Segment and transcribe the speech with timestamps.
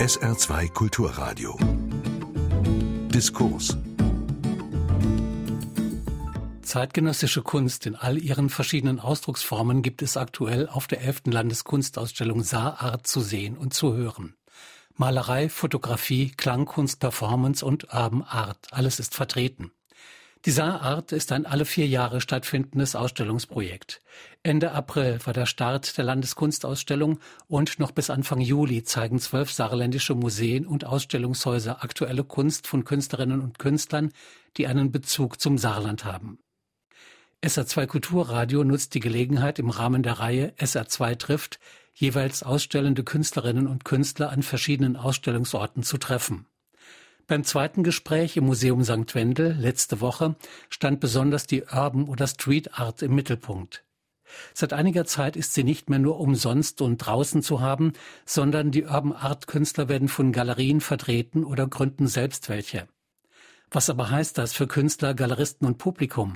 [0.00, 1.58] SR2 Kulturradio.
[3.12, 3.76] Diskurs.
[6.62, 11.24] Zeitgenössische Kunst in all ihren verschiedenen Ausdrucksformen gibt es aktuell auf der 11.
[11.26, 14.36] Landeskunstausstellung Saarart zu sehen und zu hören.
[14.96, 19.70] Malerei, Fotografie, Klangkunst, Performance und Urban Art, alles ist vertreten.
[20.46, 24.00] Die Saarart ist ein alle vier Jahre stattfindendes Ausstellungsprojekt.
[24.42, 30.14] Ende April war der Start der Landeskunstausstellung und noch bis Anfang Juli zeigen zwölf saarländische
[30.14, 34.12] Museen und Ausstellungshäuser aktuelle Kunst von Künstlerinnen und Künstlern,
[34.56, 36.38] die einen Bezug zum Saarland haben.
[37.42, 41.60] SR2 Kulturradio nutzt die Gelegenheit im Rahmen der Reihe SR2 trifft,
[41.92, 46.46] jeweils ausstellende Künstlerinnen und Künstler an verschiedenen Ausstellungsorten zu treffen.
[47.26, 49.14] Beim zweiten Gespräch im Museum St.
[49.14, 50.36] Wendel letzte Woche
[50.68, 53.84] stand besonders die Urban oder Street Art im Mittelpunkt.
[54.54, 57.92] Seit einiger Zeit ist sie nicht mehr nur umsonst und draußen zu haben,
[58.24, 62.86] sondern die Urban Art Künstler werden von Galerien vertreten oder gründen selbst welche.
[63.70, 66.34] Was aber heißt das für Künstler, Galeristen und Publikum?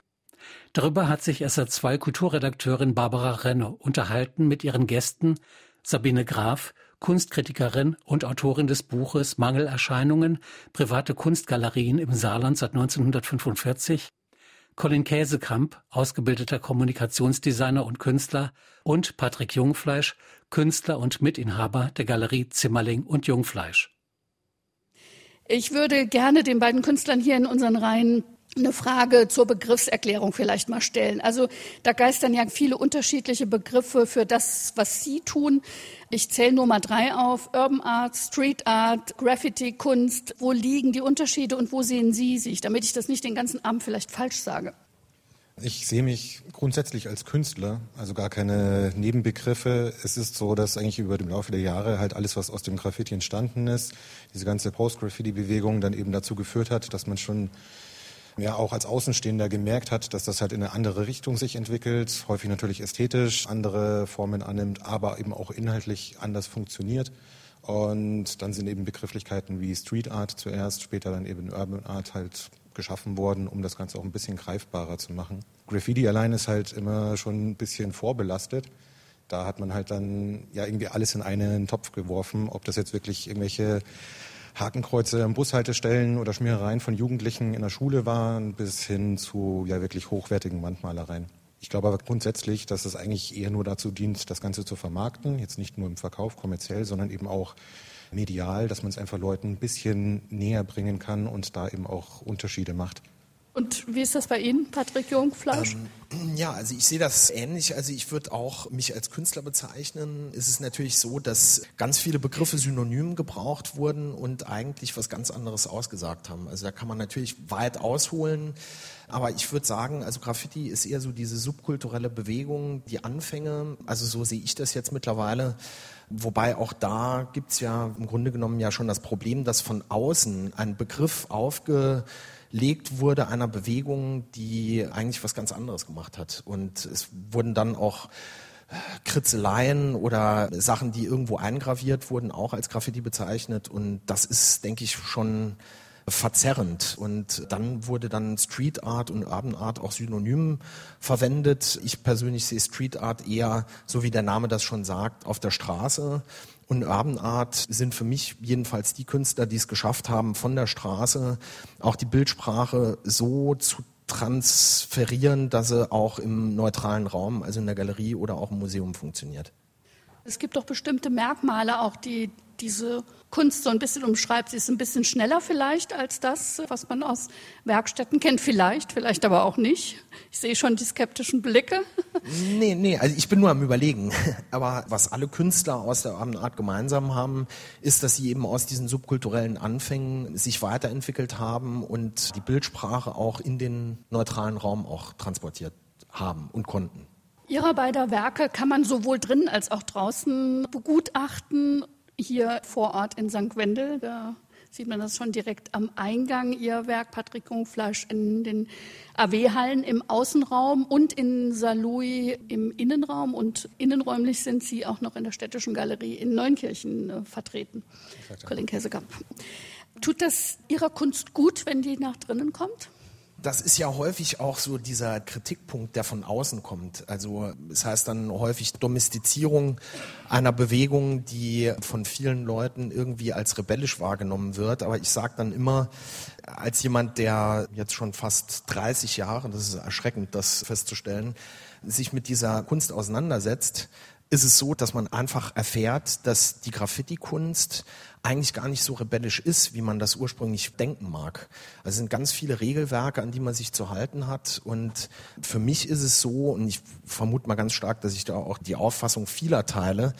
[0.72, 5.36] Darüber hat sich SR2 Kulturredakteurin Barbara Renno unterhalten mit ihren Gästen
[5.82, 6.74] Sabine Graf,
[7.04, 10.38] Kunstkritikerin und Autorin des Buches Mangelerscheinungen,
[10.72, 14.08] private Kunstgalerien im Saarland seit 1945,
[14.74, 20.16] Colin Käsekamp, ausgebildeter Kommunikationsdesigner und Künstler, und Patrick Jungfleisch,
[20.48, 23.94] Künstler und Mitinhaber der Galerie Zimmerling und Jungfleisch.
[25.46, 28.24] Ich würde gerne den beiden Künstlern hier in unseren Reihen
[28.56, 31.20] eine Frage zur Begriffserklärung vielleicht mal stellen.
[31.20, 31.48] Also
[31.82, 35.62] da geistern ja viele unterschiedliche Begriffe für das, was Sie tun.
[36.10, 37.48] Ich zähle nur mal drei auf.
[37.48, 40.34] Urban Art, Street Art, Graffiti, Kunst.
[40.38, 43.64] Wo liegen die Unterschiede und wo sehen Sie sich, damit ich das nicht den ganzen
[43.64, 44.74] Abend vielleicht falsch sage?
[45.62, 49.94] Ich sehe mich grundsätzlich als Künstler, also gar keine Nebenbegriffe.
[50.02, 52.76] Es ist so, dass eigentlich über den Laufe der Jahre halt alles, was aus dem
[52.76, 53.92] Graffiti entstanden ist,
[54.34, 57.50] diese ganze Post-Graffiti-Bewegung dann eben dazu geführt hat, dass man schon
[58.36, 62.24] ja auch als Außenstehender gemerkt hat, dass das halt in eine andere Richtung sich entwickelt,
[62.28, 67.12] häufig natürlich ästhetisch andere Formen annimmt, aber eben auch inhaltlich anders funktioniert.
[67.62, 72.50] Und dann sind eben Begrifflichkeiten wie Street Art zuerst, später dann eben Urban Art halt
[72.74, 75.40] geschaffen worden, um das Ganze auch ein bisschen greifbarer zu machen.
[75.66, 78.66] Graffiti allein ist halt immer schon ein bisschen vorbelastet.
[79.28, 82.92] Da hat man halt dann ja irgendwie alles in einen Topf geworfen, ob das jetzt
[82.92, 83.80] wirklich irgendwelche
[84.54, 89.80] Hakenkreuze an Bushaltestellen oder Schmierereien von Jugendlichen in der Schule waren, bis hin zu ja
[89.80, 91.26] wirklich hochwertigen Wandmalereien.
[91.60, 95.38] Ich glaube aber grundsätzlich, dass es eigentlich eher nur dazu dient, das Ganze zu vermarkten,
[95.38, 97.56] jetzt nicht nur im Verkauf kommerziell, sondern eben auch
[98.12, 102.22] medial, dass man es einfach Leuten ein bisschen näher bringen kann und da eben auch
[102.22, 103.02] Unterschiede macht.
[103.54, 105.76] Und wie ist das bei Ihnen, Patrick Jungfleisch?
[106.10, 107.76] Ähm, ja, also ich sehe das ähnlich.
[107.76, 110.32] Also ich würde auch mich als Künstler bezeichnen.
[110.36, 115.30] Es ist natürlich so, dass ganz viele Begriffe synonym gebraucht wurden und eigentlich was ganz
[115.30, 116.48] anderes ausgesagt haben.
[116.48, 118.54] Also da kann man natürlich weit ausholen.
[119.06, 123.76] Aber ich würde sagen, also Graffiti ist eher so diese subkulturelle Bewegung, die Anfänge.
[123.86, 125.54] Also so sehe ich das jetzt mittlerweile.
[126.10, 130.54] Wobei auch da gibt's ja im Grunde genommen ja schon das Problem, dass von außen
[130.54, 132.04] ein Begriff aufge
[132.54, 136.40] gelegt wurde einer Bewegung, die eigentlich was ganz anderes gemacht hat.
[136.44, 138.06] Und es wurden dann auch
[138.68, 138.74] äh,
[139.04, 143.68] Kritzeleien oder Sachen, die irgendwo eingraviert wurden, auch als Graffiti bezeichnet.
[143.68, 145.56] Und das ist, denke ich, schon
[146.06, 146.94] verzerrend.
[146.96, 150.60] Und dann wurde dann Street Art und Urban Art auch synonym
[151.00, 151.80] verwendet.
[151.82, 155.50] Ich persönlich sehe Street Art eher, so wie der Name das schon sagt, auf der
[155.50, 156.22] Straße.
[156.66, 160.66] Und Urban Art sind für mich jedenfalls die Künstler, die es geschafft haben, von der
[160.66, 161.38] Straße
[161.80, 167.74] auch die Bildsprache so zu transferieren, dass sie auch im neutralen Raum, also in der
[167.74, 169.52] Galerie oder auch im Museum funktioniert.
[170.24, 172.30] Es gibt doch bestimmte Merkmale auch, die
[172.60, 174.50] diese Kunst so ein bisschen umschreibt.
[174.50, 177.26] Sie ist ein bisschen schneller vielleicht als das, was man aus
[177.64, 178.40] Werkstätten kennt.
[178.40, 179.96] Vielleicht, vielleicht aber auch nicht.
[180.30, 181.80] Ich sehe schon die skeptischen Blicke.
[182.56, 184.12] Nee, nee, also ich bin nur am Überlegen.
[184.50, 187.46] Aber was alle Künstler aus der Art gemeinsam haben,
[187.82, 193.40] ist, dass sie eben aus diesen subkulturellen Anfängen sich weiterentwickelt haben und die Bildsprache auch
[193.40, 195.74] in den neutralen Raum auch transportiert
[196.10, 197.06] haben und konnten.
[197.48, 201.84] Ihrer beider Werke kann man sowohl drin als auch draußen begutachten
[202.18, 203.56] hier vor Ort in St.
[203.56, 203.98] Wendel.
[203.98, 204.36] Da
[204.70, 208.68] sieht man das schon direkt am Eingang, Ihr Werk Patrick Jungfleisch in den
[209.16, 213.34] AW-Hallen im Außenraum und in Saarlouis im Innenraum.
[213.34, 217.82] Und innenräumlich sind Sie auch noch in der Städtischen Galerie in Neunkirchen äh, vertreten.
[218.46, 219.06] Colin Käsekamp.
[220.00, 222.88] Tut das Ihrer Kunst gut, wenn die nach drinnen kommt?
[223.44, 227.08] Das ist ja häufig auch so dieser Kritikpunkt, der von außen kommt.
[227.10, 229.80] Also es heißt dann häufig Domestizierung
[230.30, 234.82] einer Bewegung, die von vielen Leuten irgendwie als rebellisch wahrgenommen wird.
[234.82, 235.90] Aber ich sage dann immer,
[236.46, 241.34] als jemand, der jetzt schon fast 30 Jahre, das ist erschreckend, das festzustellen,
[241.82, 243.90] sich mit dieser Kunst auseinandersetzt,
[244.30, 247.84] ist es so, dass man einfach erfährt, dass die Graffiti-Kunst
[248.24, 251.48] eigentlich gar nicht so rebellisch ist, wie man das ursprünglich denken mag.
[251.78, 254.62] Also es sind ganz viele Regelwerke, an die man sich zu halten hat.
[254.64, 255.10] Und
[255.42, 258.58] für mich ist es so, und ich vermute mal ganz stark, dass ich da auch
[258.58, 260.14] die Auffassung vieler teile,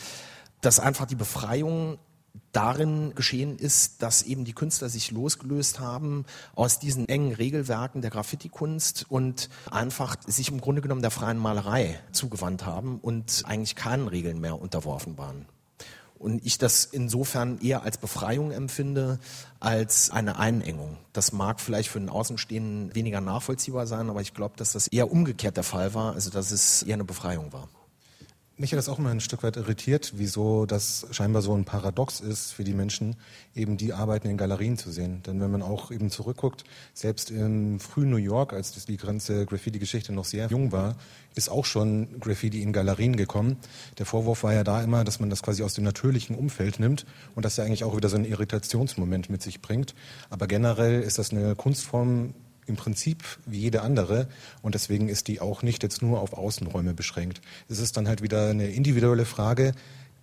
[0.61, 1.99] dass einfach die Befreiung
[2.53, 6.25] darin geschehen ist, dass eben die Künstler sich losgelöst haben
[6.55, 11.99] aus diesen engen Regelwerken der Graffiti-Kunst und einfach sich im Grunde genommen der freien Malerei
[12.12, 15.47] zugewandt haben und eigentlich keinen Regeln mehr unterworfen waren.
[16.19, 19.19] Und ich das insofern eher als Befreiung empfinde,
[19.61, 20.96] als eine Einengung.
[21.12, 25.11] Das mag vielleicht für den Außenstehenden weniger nachvollziehbar sein, aber ich glaube, dass das eher
[25.11, 27.69] umgekehrt der Fall war, also dass es eher eine Befreiung war.
[28.56, 32.21] Mich hat das auch immer ein Stück weit irritiert, wieso das scheinbar so ein Paradox
[32.21, 33.17] ist für die Menschen,
[33.56, 35.25] eben die Arbeiten in Galerien zu sehen.
[35.25, 36.62] Denn wenn man auch eben zurückguckt,
[36.93, 40.95] selbst im frühen New York, als die ganze Graffiti-Geschichte noch sehr jung war,
[41.35, 43.56] ist auch schon Graffiti in Galerien gekommen.
[43.99, 47.06] Der Vorwurf war ja da immer, dass man das quasi aus dem natürlichen Umfeld nimmt
[47.35, 49.97] und das ja eigentlich auch wieder so einen Irritationsmoment mit sich bringt.
[50.31, 52.35] Aber generell ist das eine Kunstform,
[52.66, 54.28] im Prinzip wie jede andere.
[54.62, 57.40] Und deswegen ist die auch nicht jetzt nur auf Außenräume beschränkt.
[57.69, 59.72] Es ist dann halt wieder eine individuelle Frage,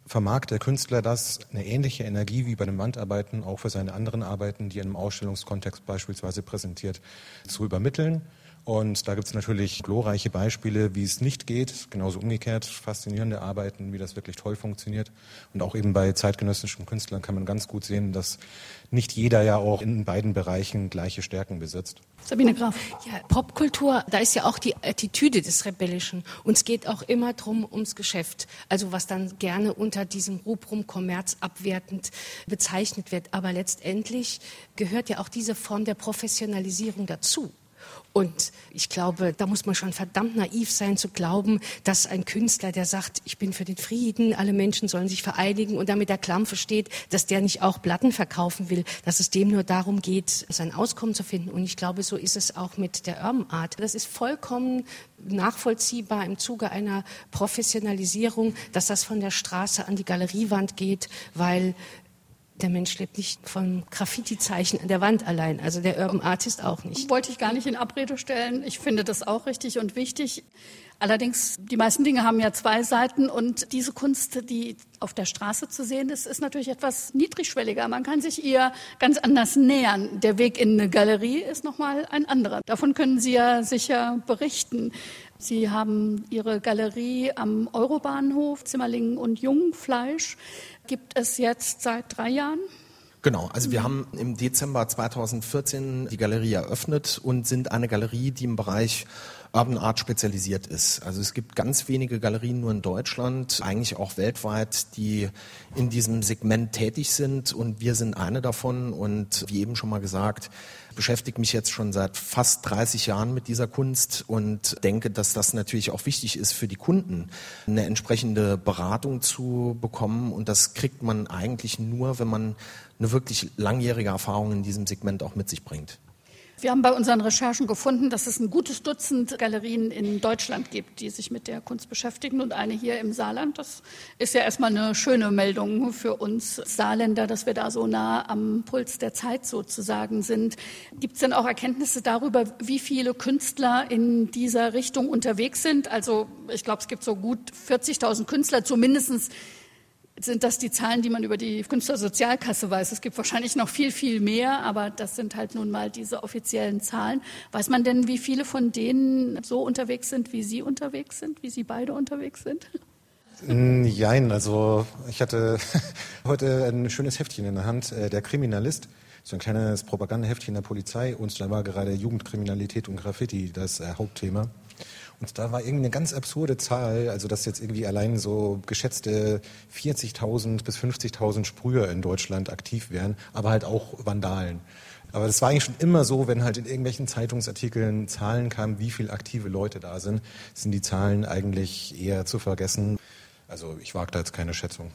[0.07, 4.23] vermag der Künstler das, eine ähnliche Energie wie bei den Wandarbeiten auch für seine anderen
[4.23, 7.01] Arbeiten, die er im Ausstellungskontext beispielsweise präsentiert,
[7.47, 8.21] zu übermitteln
[8.63, 13.91] und da gibt es natürlich glorreiche Beispiele, wie es nicht geht, genauso umgekehrt faszinierende Arbeiten,
[13.91, 15.11] wie das wirklich toll funktioniert.
[15.53, 18.37] Und auch eben bei zeitgenössischen Künstlern kann man ganz gut sehen, dass
[18.91, 22.01] nicht jeder ja auch in beiden Bereichen gleiche Stärken besitzt.
[22.23, 22.75] Sabine Graf.
[23.07, 26.23] Ja, Popkultur, da ist ja auch die Attitüde des Rebellischen.
[26.43, 28.47] Uns geht auch immer drum ums Geschäft.
[28.69, 32.11] Also was dann gerne unter diesem Rubrum Kommerz abwertend
[32.45, 33.33] bezeichnet wird.
[33.33, 34.39] Aber letztendlich
[34.75, 37.51] gehört ja auch diese Form der Professionalisierung dazu.
[38.13, 42.73] Und ich glaube, da muss man schon verdammt naiv sein zu glauben, dass ein Künstler,
[42.73, 46.17] der sagt, ich bin für den Frieden, alle Menschen sollen sich vereinigen und damit der
[46.17, 50.45] Klamm versteht, dass der nicht auch Platten verkaufen will, dass es dem nur darum geht,
[50.49, 51.49] sein Auskommen zu finden.
[51.49, 53.79] Und ich glaube, so ist es auch mit der Urban Art.
[53.79, 54.83] Das ist vollkommen
[55.23, 61.75] nachvollziehbar im Zuge einer Professionalisierung, dass das von der Straße an die Galeriewand geht, weil
[62.61, 66.83] der Mensch lebt nicht vom Graffiti-Zeichen an der Wand allein, also der Urban Artist auch
[66.83, 67.09] nicht.
[67.09, 68.63] Wollte ich gar nicht in Abrede stellen.
[68.65, 70.43] Ich finde das auch richtig und wichtig.
[71.01, 75.67] Allerdings, die meisten Dinge haben ja zwei Seiten und diese Kunst, die auf der Straße
[75.67, 77.87] zu sehen ist, ist natürlich etwas niedrigschwelliger.
[77.87, 80.19] Man kann sich ihr ganz anders nähern.
[80.19, 82.61] Der Weg in eine Galerie ist nochmal ein anderer.
[82.67, 84.91] Davon können Sie ja sicher berichten.
[85.41, 90.37] Sie haben Ihre Galerie am Eurobahnhof Zimmerlingen und Jungfleisch
[90.85, 92.59] gibt es jetzt seit drei Jahren.
[93.23, 98.43] Genau, also wir haben im Dezember 2014 die Galerie eröffnet und sind eine Galerie, die
[98.43, 99.07] im Bereich
[99.53, 101.03] Urban Art spezialisiert ist.
[101.03, 105.29] Also es gibt ganz wenige Galerien nur in Deutschland, eigentlich auch weltweit, die
[105.75, 109.99] in diesem Segment tätig sind und wir sind eine davon und wie eben schon mal
[109.99, 110.49] gesagt,
[110.95, 115.53] beschäftige mich jetzt schon seit fast 30 Jahren mit dieser Kunst und denke, dass das
[115.53, 117.29] natürlich auch wichtig ist für die Kunden,
[117.67, 122.55] eine entsprechende Beratung zu bekommen und das kriegt man eigentlich nur, wenn man
[122.99, 125.99] eine wirklich langjährige Erfahrung in diesem Segment auch mit sich bringt.
[126.61, 130.99] Wir haben bei unseren Recherchen gefunden, dass es ein gutes Dutzend Galerien in Deutschland gibt,
[130.99, 133.57] die sich mit der Kunst beschäftigen und eine hier im Saarland.
[133.57, 133.81] Das
[134.19, 138.61] ist ja erstmal eine schöne Meldung für uns Saarländer, dass wir da so nah am
[138.63, 140.55] Puls der Zeit sozusagen sind.
[140.99, 145.87] Gibt es denn auch Erkenntnisse darüber, wie viele Künstler in dieser Richtung unterwegs sind?
[145.87, 149.31] Also ich glaube, es gibt so gut 40.000 Künstler, zumindest
[150.19, 152.91] sind das die Zahlen, die man über die Künstlersozialkasse weiß.
[152.91, 156.81] Es gibt wahrscheinlich noch viel, viel mehr, aber das sind halt nun mal diese offiziellen
[156.81, 157.21] Zahlen.
[157.51, 161.49] Weiß man denn, wie viele von denen so unterwegs sind, wie Sie unterwegs sind, wie
[161.49, 162.69] Sie beide unterwegs sind?
[163.47, 165.57] Nein, also ich hatte
[166.25, 168.87] heute ein schönes Heftchen in der Hand, äh, der Kriminalist,
[169.23, 173.93] so ein kleines Propagandaheftchen der Polizei und da war gerade Jugendkriminalität und Graffiti das äh,
[173.97, 174.49] Hauptthema.
[175.21, 179.39] Und da war irgendwie eine ganz absurde Zahl, also dass jetzt irgendwie allein so geschätzte
[179.73, 184.61] 40.000 bis 50.000 Sprüher in Deutschland aktiv wären, aber halt auch Vandalen.
[185.11, 188.89] Aber das war eigentlich schon immer so, wenn halt in irgendwelchen Zeitungsartikeln Zahlen kamen, wie
[188.89, 190.21] viele aktive Leute da sind,
[190.53, 192.97] sind die Zahlen eigentlich eher zu vergessen.
[193.47, 194.91] Also ich wage da jetzt keine Schätzung.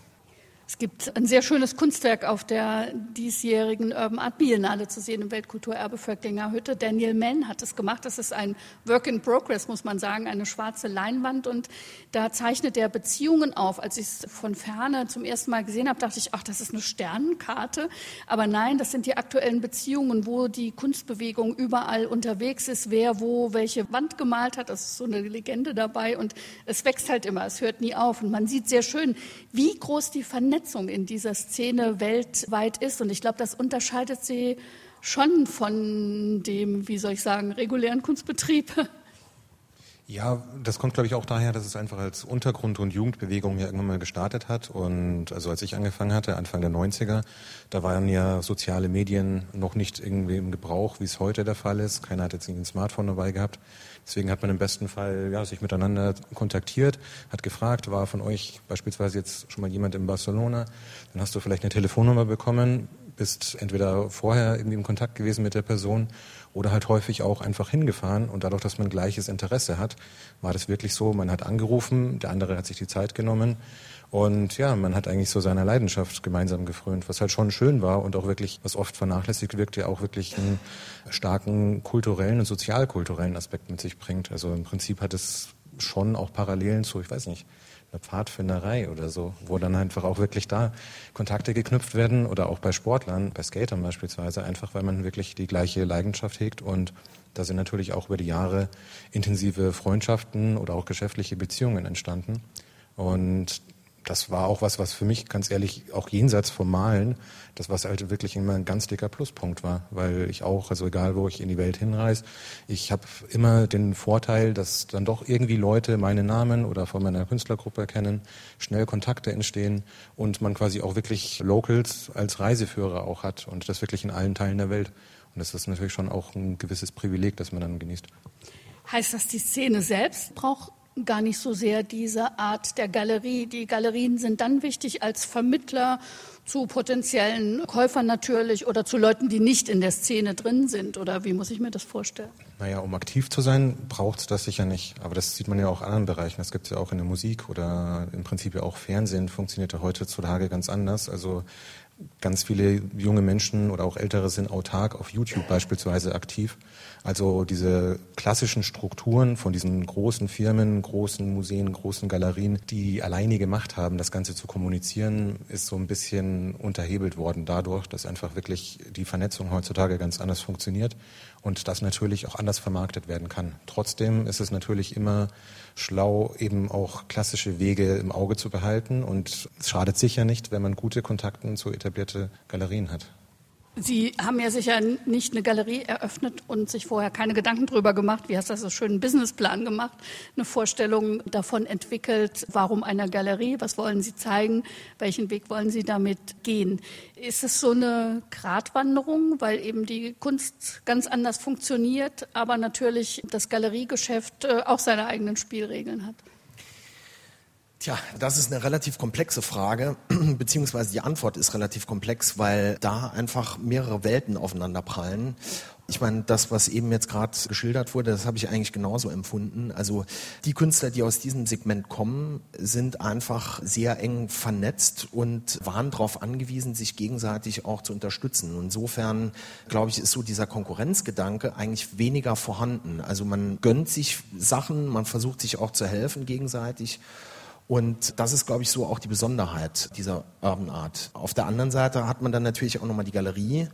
[0.69, 5.31] Es gibt ein sehr schönes Kunstwerk auf der diesjährigen Urban Art Biennale zu sehen im
[5.31, 6.75] Weltkulturerbe Völklinger Hütte.
[6.75, 8.05] Daniel Mann hat es gemacht.
[8.05, 11.47] Das ist ein Work in Progress, muss man sagen, eine schwarze Leinwand.
[11.47, 11.69] Und
[12.11, 13.81] da zeichnet er Beziehungen auf.
[13.81, 16.73] Als ich es von ferne zum ersten Mal gesehen habe, dachte ich, ach, das ist
[16.73, 17.89] eine Sternenkarte.
[18.27, 23.53] Aber nein, das sind die aktuellen Beziehungen, wo die Kunstbewegung überall unterwegs ist, wer wo
[23.53, 24.69] welche Wand gemalt hat.
[24.69, 26.19] Das ist so eine Legende dabei.
[26.19, 28.21] Und es wächst halt immer, es hört nie auf.
[28.21, 29.15] Und man sieht sehr schön,
[29.53, 33.03] wie groß die Vernetzung Vernetzung in dieser Szene weltweit ist.
[33.03, 34.57] Und ich glaube, das unterscheidet sie
[35.03, 38.73] schon von dem, wie soll ich sagen, regulären Kunstbetrieb.
[40.09, 43.67] Ja, das kommt, glaube ich, auch daher, dass es einfach als Untergrund- und Jugendbewegung ja
[43.67, 44.71] irgendwann mal gestartet hat.
[44.71, 47.23] Und also als ich angefangen hatte, Anfang der 90er,
[47.71, 51.81] da waren ja soziale Medien noch nicht irgendwie im Gebrauch, wie es heute der Fall
[51.81, 52.05] ist.
[52.05, 53.59] Keiner hat jetzt ein Smartphone dabei gehabt.
[54.07, 58.61] Deswegen hat man im besten Fall ja, sich miteinander kontaktiert, hat gefragt, war von euch
[58.69, 60.67] beispielsweise jetzt schon mal jemand in Barcelona,
[61.13, 62.87] dann hast du vielleicht eine Telefonnummer bekommen,
[63.17, 66.07] bist entweder vorher irgendwie im Kontakt gewesen mit der Person
[66.57, 69.95] oder halt häufig auch einfach hingefahren und dadurch, dass man gleiches Interesse hat,
[70.41, 73.59] war das wirklich so, man hat angerufen, der andere hat sich die Zeit genommen
[74.11, 78.03] und ja, man hat eigentlich so seiner Leidenschaft gemeinsam gefrönt, was halt schon schön war
[78.03, 80.59] und auch wirklich, was oft vernachlässigt wirkt, ja auch wirklich einen
[81.11, 84.33] starken kulturellen und sozialkulturellen Aspekt mit sich bringt.
[84.33, 87.47] Also im Prinzip hat es schon auch Parallelen zu, ich weiß nicht,
[87.93, 90.73] einer Pfadfinderei oder so, wo dann einfach auch wirklich da
[91.15, 95.47] Kontakte geknüpft werden oder auch bei Sportlern, bei Skatern beispielsweise, einfach weil man wirklich die
[95.47, 96.93] gleiche Leidenschaft hegt und
[97.35, 98.69] da sind natürlich auch über die Jahre
[99.13, 102.43] intensive Freundschaften oder auch geschäftliche Beziehungen entstanden.
[102.97, 103.61] Und
[104.07, 107.17] das war auch was, was für mich ganz ehrlich auch jenseits vom Malen,
[107.57, 111.17] das was halt wirklich immer ein ganz dicker Pluspunkt war, weil ich auch, also egal
[111.17, 112.23] wo ich in die Welt hinreise,
[112.69, 117.27] ich habe immer den Vorteil, dass dann doch irgendwie Leute meinen Namen oder von meiner
[117.27, 118.21] Künstlergruppe kennen,
[118.59, 119.83] schnell Kontakte entstehen
[120.15, 124.37] und man quasi auch wirklich Locals als Reiseführer auch hat und das wirklich in allen
[124.37, 124.93] Teilen der Welt.
[125.35, 128.07] Und das ist natürlich schon auch ein gewisses Privileg, das man dann genießt.
[128.93, 130.71] Heißt das, die Szene selbst braucht
[131.05, 133.47] gar nicht so sehr diese Art der Galerie.
[133.47, 135.99] Die Galerien sind dann wichtig als Vermittler
[136.47, 140.97] zu potenziellen Käufern natürlich oder zu Leuten, die nicht in der Szene drin sind.
[140.97, 142.31] Oder wie muss ich mir das vorstellen?
[142.59, 144.95] Naja, um aktiv zu sein, braucht es das sicher nicht.
[145.03, 146.37] Aber das sieht man ja auch in anderen Bereichen.
[146.39, 149.73] Das gibt es ja auch in der Musik oder im Prinzip ja auch Fernsehen funktioniert
[149.73, 151.09] ja heutzutage ganz anders.
[151.09, 151.43] Also
[152.21, 156.57] ganz viele junge Menschen oder auch Ältere sind autark auf YouTube beispielsweise aktiv.
[157.07, 163.77] Also diese klassischen Strukturen von diesen großen Firmen, großen Museen, großen Galerien, die alleinige Macht
[163.77, 168.81] haben, das Ganze zu kommunizieren, ist so ein bisschen unterhebelt worden dadurch, dass einfach wirklich
[168.91, 170.97] die Vernetzung heutzutage ganz anders funktioniert
[171.43, 173.55] und das natürlich auch anders vermarktet werden kann.
[173.67, 175.29] Trotzdem ist es natürlich immer
[175.77, 180.61] schlau, eben auch klassische Wege im Auge zu behalten und es schadet sicher nicht, wenn
[180.61, 183.16] man gute Kontakte zu etablierte Galerien hat.
[183.79, 188.25] Sie haben ja sicher nicht eine Galerie eröffnet und sich vorher keine Gedanken darüber gemacht.
[188.29, 189.99] Wie hast du das so schön einen Businessplan gemacht?
[190.35, 193.57] Eine Vorstellung davon entwickelt, warum eine Galerie?
[193.59, 194.63] Was wollen Sie zeigen?
[194.99, 196.81] Welchen Weg wollen Sie damit gehen?
[197.17, 203.51] Ist es so eine Gratwanderung, weil eben die Kunst ganz anders funktioniert, aber natürlich das
[203.51, 206.15] Galeriegeschäft äh, auch seine eigenen Spielregeln hat?
[207.87, 213.13] Tja, das ist eine relativ komplexe Frage, beziehungsweise die Antwort ist relativ komplex, weil da
[213.15, 215.37] einfach mehrere Welten aufeinander prallen.
[215.87, 219.71] Ich meine, das, was eben jetzt gerade geschildert wurde, das habe ich eigentlich genauso empfunden.
[219.71, 220.05] Also
[220.45, 226.23] die Künstler, die aus diesem Segment kommen, sind einfach sehr eng vernetzt und waren darauf
[226.23, 228.59] angewiesen, sich gegenseitig auch zu unterstützen.
[228.61, 229.31] Insofern,
[229.69, 233.01] glaube ich, ist so dieser Konkurrenzgedanke eigentlich weniger vorhanden.
[233.01, 236.99] Also man gönnt sich Sachen, man versucht sich auch zu helfen gegenseitig.
[237.69, 241.11] Und das ist, glaube ich, so auch die Besonderheit dieser Urban Art.
[241.15, 243.69] Auf der anderen Seite hat man dann natürlich auch nochmal die Galerie.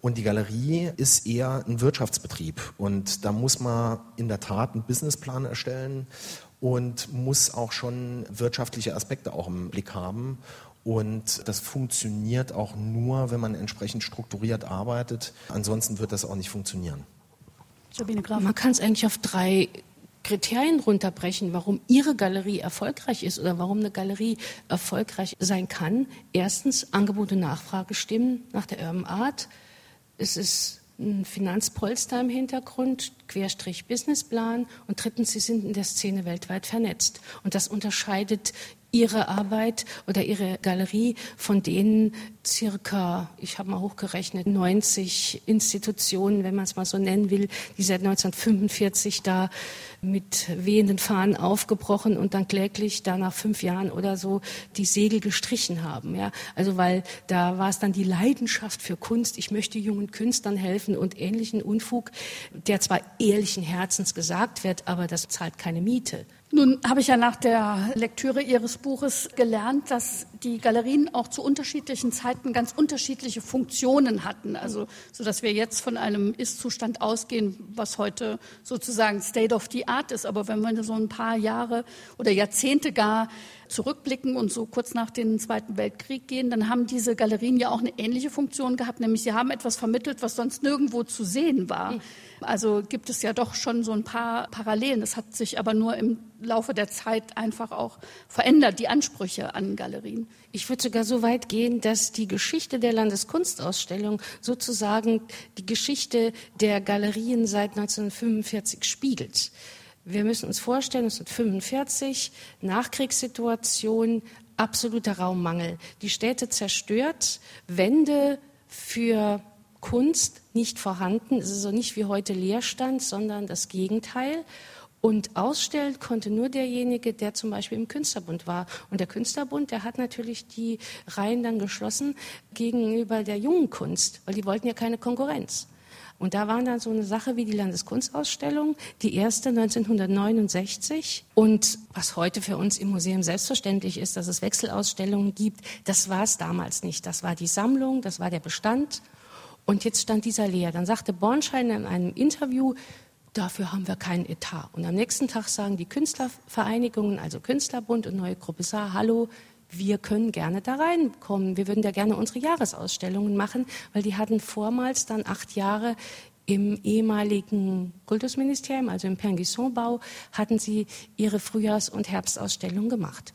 [0.00, 2.60] Und die Galerie ist eher ein Wirtschaftsbetrieb.
[2.78, 6.06] Und da muss man in der Tat einen Businessplan erstellen
[6.60, 10.38] und muss auch schon wirtschaftliche Aspekte auch im Blick haben.
[10.84, 15.32] Und das funktioniert auch nur, wenn man entsprechend strukturiert arbeitet.
[15.48, 17.04] Ansonsten wird das auch nicht funktionieren.
[17.92, 18.40] Sabine Graf.
[18.40, 19.68] Man kann es eigentlich auf drei
[20.22, 24.38] Kriterien runterbrechen, warum Ihre Galerie erfolgreich ist oder warum eine Galerie
[24.68, 26.06] erfolgreich sein kann.
[26.32, 29.48] Erstens, Angebot und Nachfrage stimmen nach der Urban Art.
[30.18, 34.66] Es ist ein Finanzpolster im Hintergrund, Querstrich Businessplan.
[34.86, 37.20] Und drittens, Sie sind in der Szene weltweit vernetzt.
[37.42, 38.52] Und das unterscheidet
[38.92, 42.14] ihre Arbeit oder ihre Galerie, von denen
[42.46, 47.82] circa, ich habe mal hochgerechnet, 90 Institutionen, wenn man es mal so nennen will, die
[47.82, 49.48] seit 1945 da
[50.02, 54.42] mit wehenden Fahnen aufgebrochen und dann kläglich da nach fünf Jahren oder so
[54.76, 56.14] die Segel gestrichen haben.
[56.14, 56.30] Ja?
[56.54, 60.98] Also weil da war es dann die Leidenschaft für Kunst, ich möchte jungen Künstlern helfen
[60.98, 62.10] und ähnlichen Unfug,
[62.52, 66.26] der zwar ehrlichen Herzens gesagt wird, aber das zahlt keine Miete.
[66.54, 71.42] Nun habe ich ja nach der Lektüre Ihres Buches gelernt, dass die Galerien auch zu
[71.42, 74.54] unterschiedlichen Zeiten ganz unterschiedliche Funktionen hatten.
[74.54, 79.88] Also, so dass wir jetzt von einem Ist-Zustand ausgehen, was heute sozusagen State of the
[79.88, 80.26] Art ist.
[80.26, 81.86] Aber wenn wir so ein paar Jahre
[82.18, 83.28] oder Jahrzehnte gar
[83.72, 87.80] zurückblicken und so kurz nach dem Zweiten Weltkrieg gehen, dann haben diese Galerien ja auch
[87.80, 91.98] eine ähnliche Funktion gehabt, nämlich sie haben etwas vermittelt, was sonst nirgendwo zu sehen war.
[92.40, 95.00] Also gibt es ja doch schon so ein paar Parallelen.
[95.00, 97.98] Das hat sich aber nur im Laufe der Zeit einfach auch
[98.28, 100.26] verändert, die Ansprüche an Galerien.
[100.50, 105.22] Ich würde sogar so weit gehen, dass die Geschichte der Landeskunstausstellung sozusagen
[105.58, 109.52] die Geschichte der Galerien seit 1945 spiegelt.
[110.04, 114.22] Wir müssen uns vorstellen, 1945, Nachkriegssituation,
[114.56, 115.78] absoluter Raummangel.
[116.02, 119.40] Die Städte zerstört, Wände für
[119.80, 121.38] Kunst nicht vorhanden.
[121.38, 124.44] Es ist also nicht wie heute Leerstand, sondern das Gegenteil.
[125.00, 128.66] Und ausstellen konnte nur derjenige, der zum Beispiel im Künstlerbund war.
[128.90, 130.78] Und der Künstlerbund, der hat natürlich die
[131.08, 132.16] Reihen dann geschlossen
[132.54, 135.66] gegenüber der jungen Kunst, weil die wollten ja keine Konkurrenz.
[136.22, 141.24] Und da war dann so eine Sache wie die Landeskunstausstellung, die erste 1969.
[141.34, 146.22] Und was heute für uns im Museum selbstverständlich ist, dass es Wechselausstellungen gibt, das war
[146.22, 147.06] es damals nicht.
[147.06, 149.02] Das war die Sammlung, das war der Bestand.
[149.66, 150.70] Und jetzt stand dieser leer.
[150.70, 152.74] Dann sagte Bornschein in einem Interview,
[153.32, 154.68] dafür haben wir keinen Etat.
[154.74, 159.28] Und am nächsten Tag sagen die Künstlervereinigungen, also Künstlerbund und Neue Gruppe Saar, hallo,
[159.72, 161.56] wir können gerne da reinkommen.
[161.56, 165.96] Wir würden da gerne unsere Jahresausstellungen machen, weil die hatten vormals dann acht Jahre
[166.46, 170.00] im ehemaligen Kultusministerium, also im Penguisson-Bau,
[170.32, 170.86] hatten sie
[171.16, 173.32] ihre Frühjahrs- und Herbstausstellung gemacht.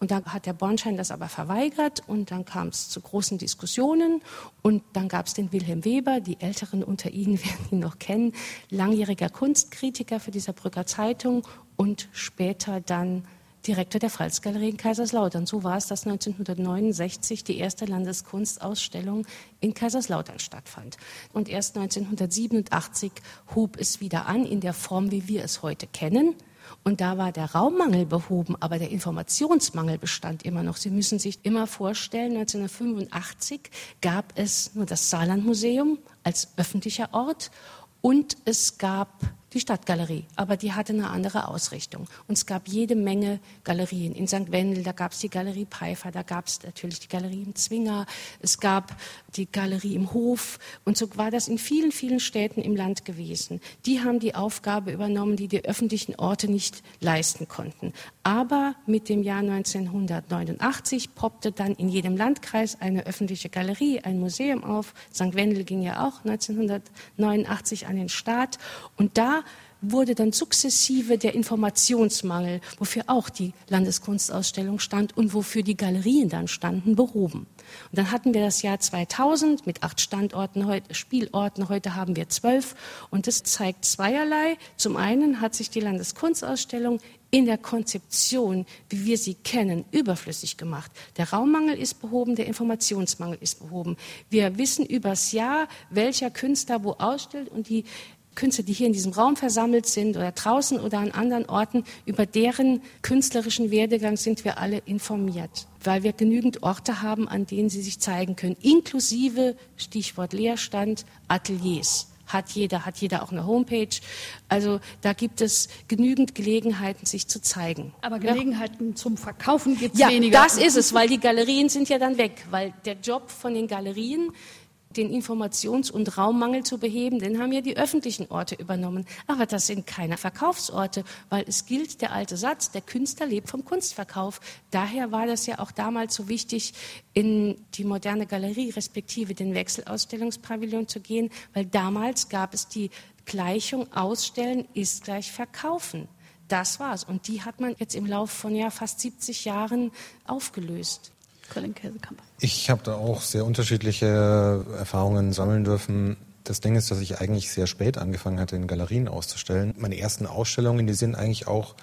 [0.00, 4.22] Und dann hat der Bornschein das aber verweigert und dann kam es zu großen Diskussionen
[4.62, 8.32] und dann gab es den Wilhelm Weber, die Älteren unter Ihnen werden ihn noch kennen,
[8.70, 13.24] langjähriger Kunstkritiker für die Saarbrücker Zeitung und später dann
[13.66, 15.46] Direktor der Pfalzgalerie in Kaiserslautern.
[15.46, 19.26] So war es, dass 1969 die erste Landeskunstausstellung
[19.60, 20.96] in Kaiserslautern stattfand.
[21.32, 23.12] Und erst 1987
[23.54, 26.34] hob es wieder an in der Form, wie wir es heute kennen.
[26.82, 30.76] Und da war der Raummangel behoben, aber der Informationsmangel bestand immer noch.
[30.76, 37.50] Sie müssen sich immer vorstellen, 1985 gab es nur das Saarlandmuseum als öffentlicher Ort
[38.00, 39.22] und es gab
[39.54, 42.08] die Stadtgalerie, aber die hatte eine andere Ausrichtung.
[42.26, 44.14] Und es gab jede Menge Galerien.
[44.14, 44.50] In St.
[44.50, 48.06] Wendel, da gab es die Galerie Pfeiffer, da gab es natürlich die Galerie im Zwinger,
[48.40, 48.96] es gab
[49.36, 50.58] die Galerie im Hof.
[50.84, 53.60] Und so war das in vielen, vielen Städten im Land gewesen.
[53.86, 57.92] Die haben die Aufgabe übernommen, die die öffentlichen Orte nicht leisten konnten.
[58.24, 64.64] Aber mit dem Jahr 1989 poppte dann in jedem Landkreis eine öffentliche Galerie, ein Museum
[64.64, 64.94] auf.
[65.12, 65.34] St.
[65.34, 68.58] Wendel ging ja auch 1989 an den Staat.
[68.96, 69.43] Und da
[69.90, 76.48] wurde dann sukzessive der Informationsmangel, wofür auch die Landeskunstausstellung stand und wofür die Galerien dann
[76.48, 77.46] standen, behoben.
[77.90, 81.68] Und dann hatten wir das Jahr 2000 mit acht Standorten, Spielorten.
[81.68, 82.74] Heute haben wir zwölf.
[83.10, 84.56] Und das zeigt zweierlei.
[84.76, 90.92] Zum einen hat sich die Landeskunstausstellung in der Konzeption, wie wir sie kennen, überflüssig gemacht.
[91.16, 93.96] Der Raummangel ist behoben, der Informationsmangel ist behoben.
[94.30, 97.86] Wir wissen übers Jahr, welcher Künstler wo ausstellt und die
[98.34, 102.26] Künstler, die hier in diesem Raum versammelt sind oder draußen oder an anderen Orten, über
[102.26, 107.82] deren künstlerischen Werdegang sind wir alle informiert, weil wir genügend Orte haben, an denen sie
[107.82, 112.08] sich zeigen können, inklusive Stichwort Leerstand, Ateliers.
[112.26, 114.00] Hat jeder, hat jeder auch eine Homepage.
[114.48, 117.92] Also da gibt es genügend Gelegenheiten, sich zu zeigen.
[118.00, 118.94] Aber Gelegenheiten ja.
[118.94, 120.42] zum Verkaufen gibt es ja, weniger.
[120.42, 123.68] Das ist es, weil die Galerien sind ja dann weg, weil der Job von den
[123.68, 124.32] Galerien
[124.96, 129.06] den Informations- und Raummangel zu beheben, den haben ja die öffentlichen Orte übernommen.
[129.26, 133.64] Aber das sind keine Verkaufsorte, weil es gilt der alte Satz, der Künstler lebt vom
[133.64, 134.40] Kunstverkauf.
[134.70, 136.74] Daher war das ja auch damals so wichtig,
[137.12, 142.90] in die moderne Galerie respektive den Wechselausstellungspavillon zu gehen, weil damals gab es die
[143.24, 146.08] Gleichung Ausstellen ist gleich Verkaufen.
[146.48, 147.04] Das war's.
[147.04, 149.92] Und die hat man jetzt im Laufe von ja fast 70 Jahren
[150.26, 151.13] aufgelöst.
[151.52, 152.20] Colin Käsekamp.
[152.40, 156.16] Ich habe da auch sehr unterschiedliche Erfahrungen sammeln dürfen.
[156.44, 159.74] Das Ding ist, dass ich eigentlich sehr spät angefangen hatte, in Galerien auszustellen.
[159.78, 161.74] Meine ersten Ausstellungen, die sind eigentlich auch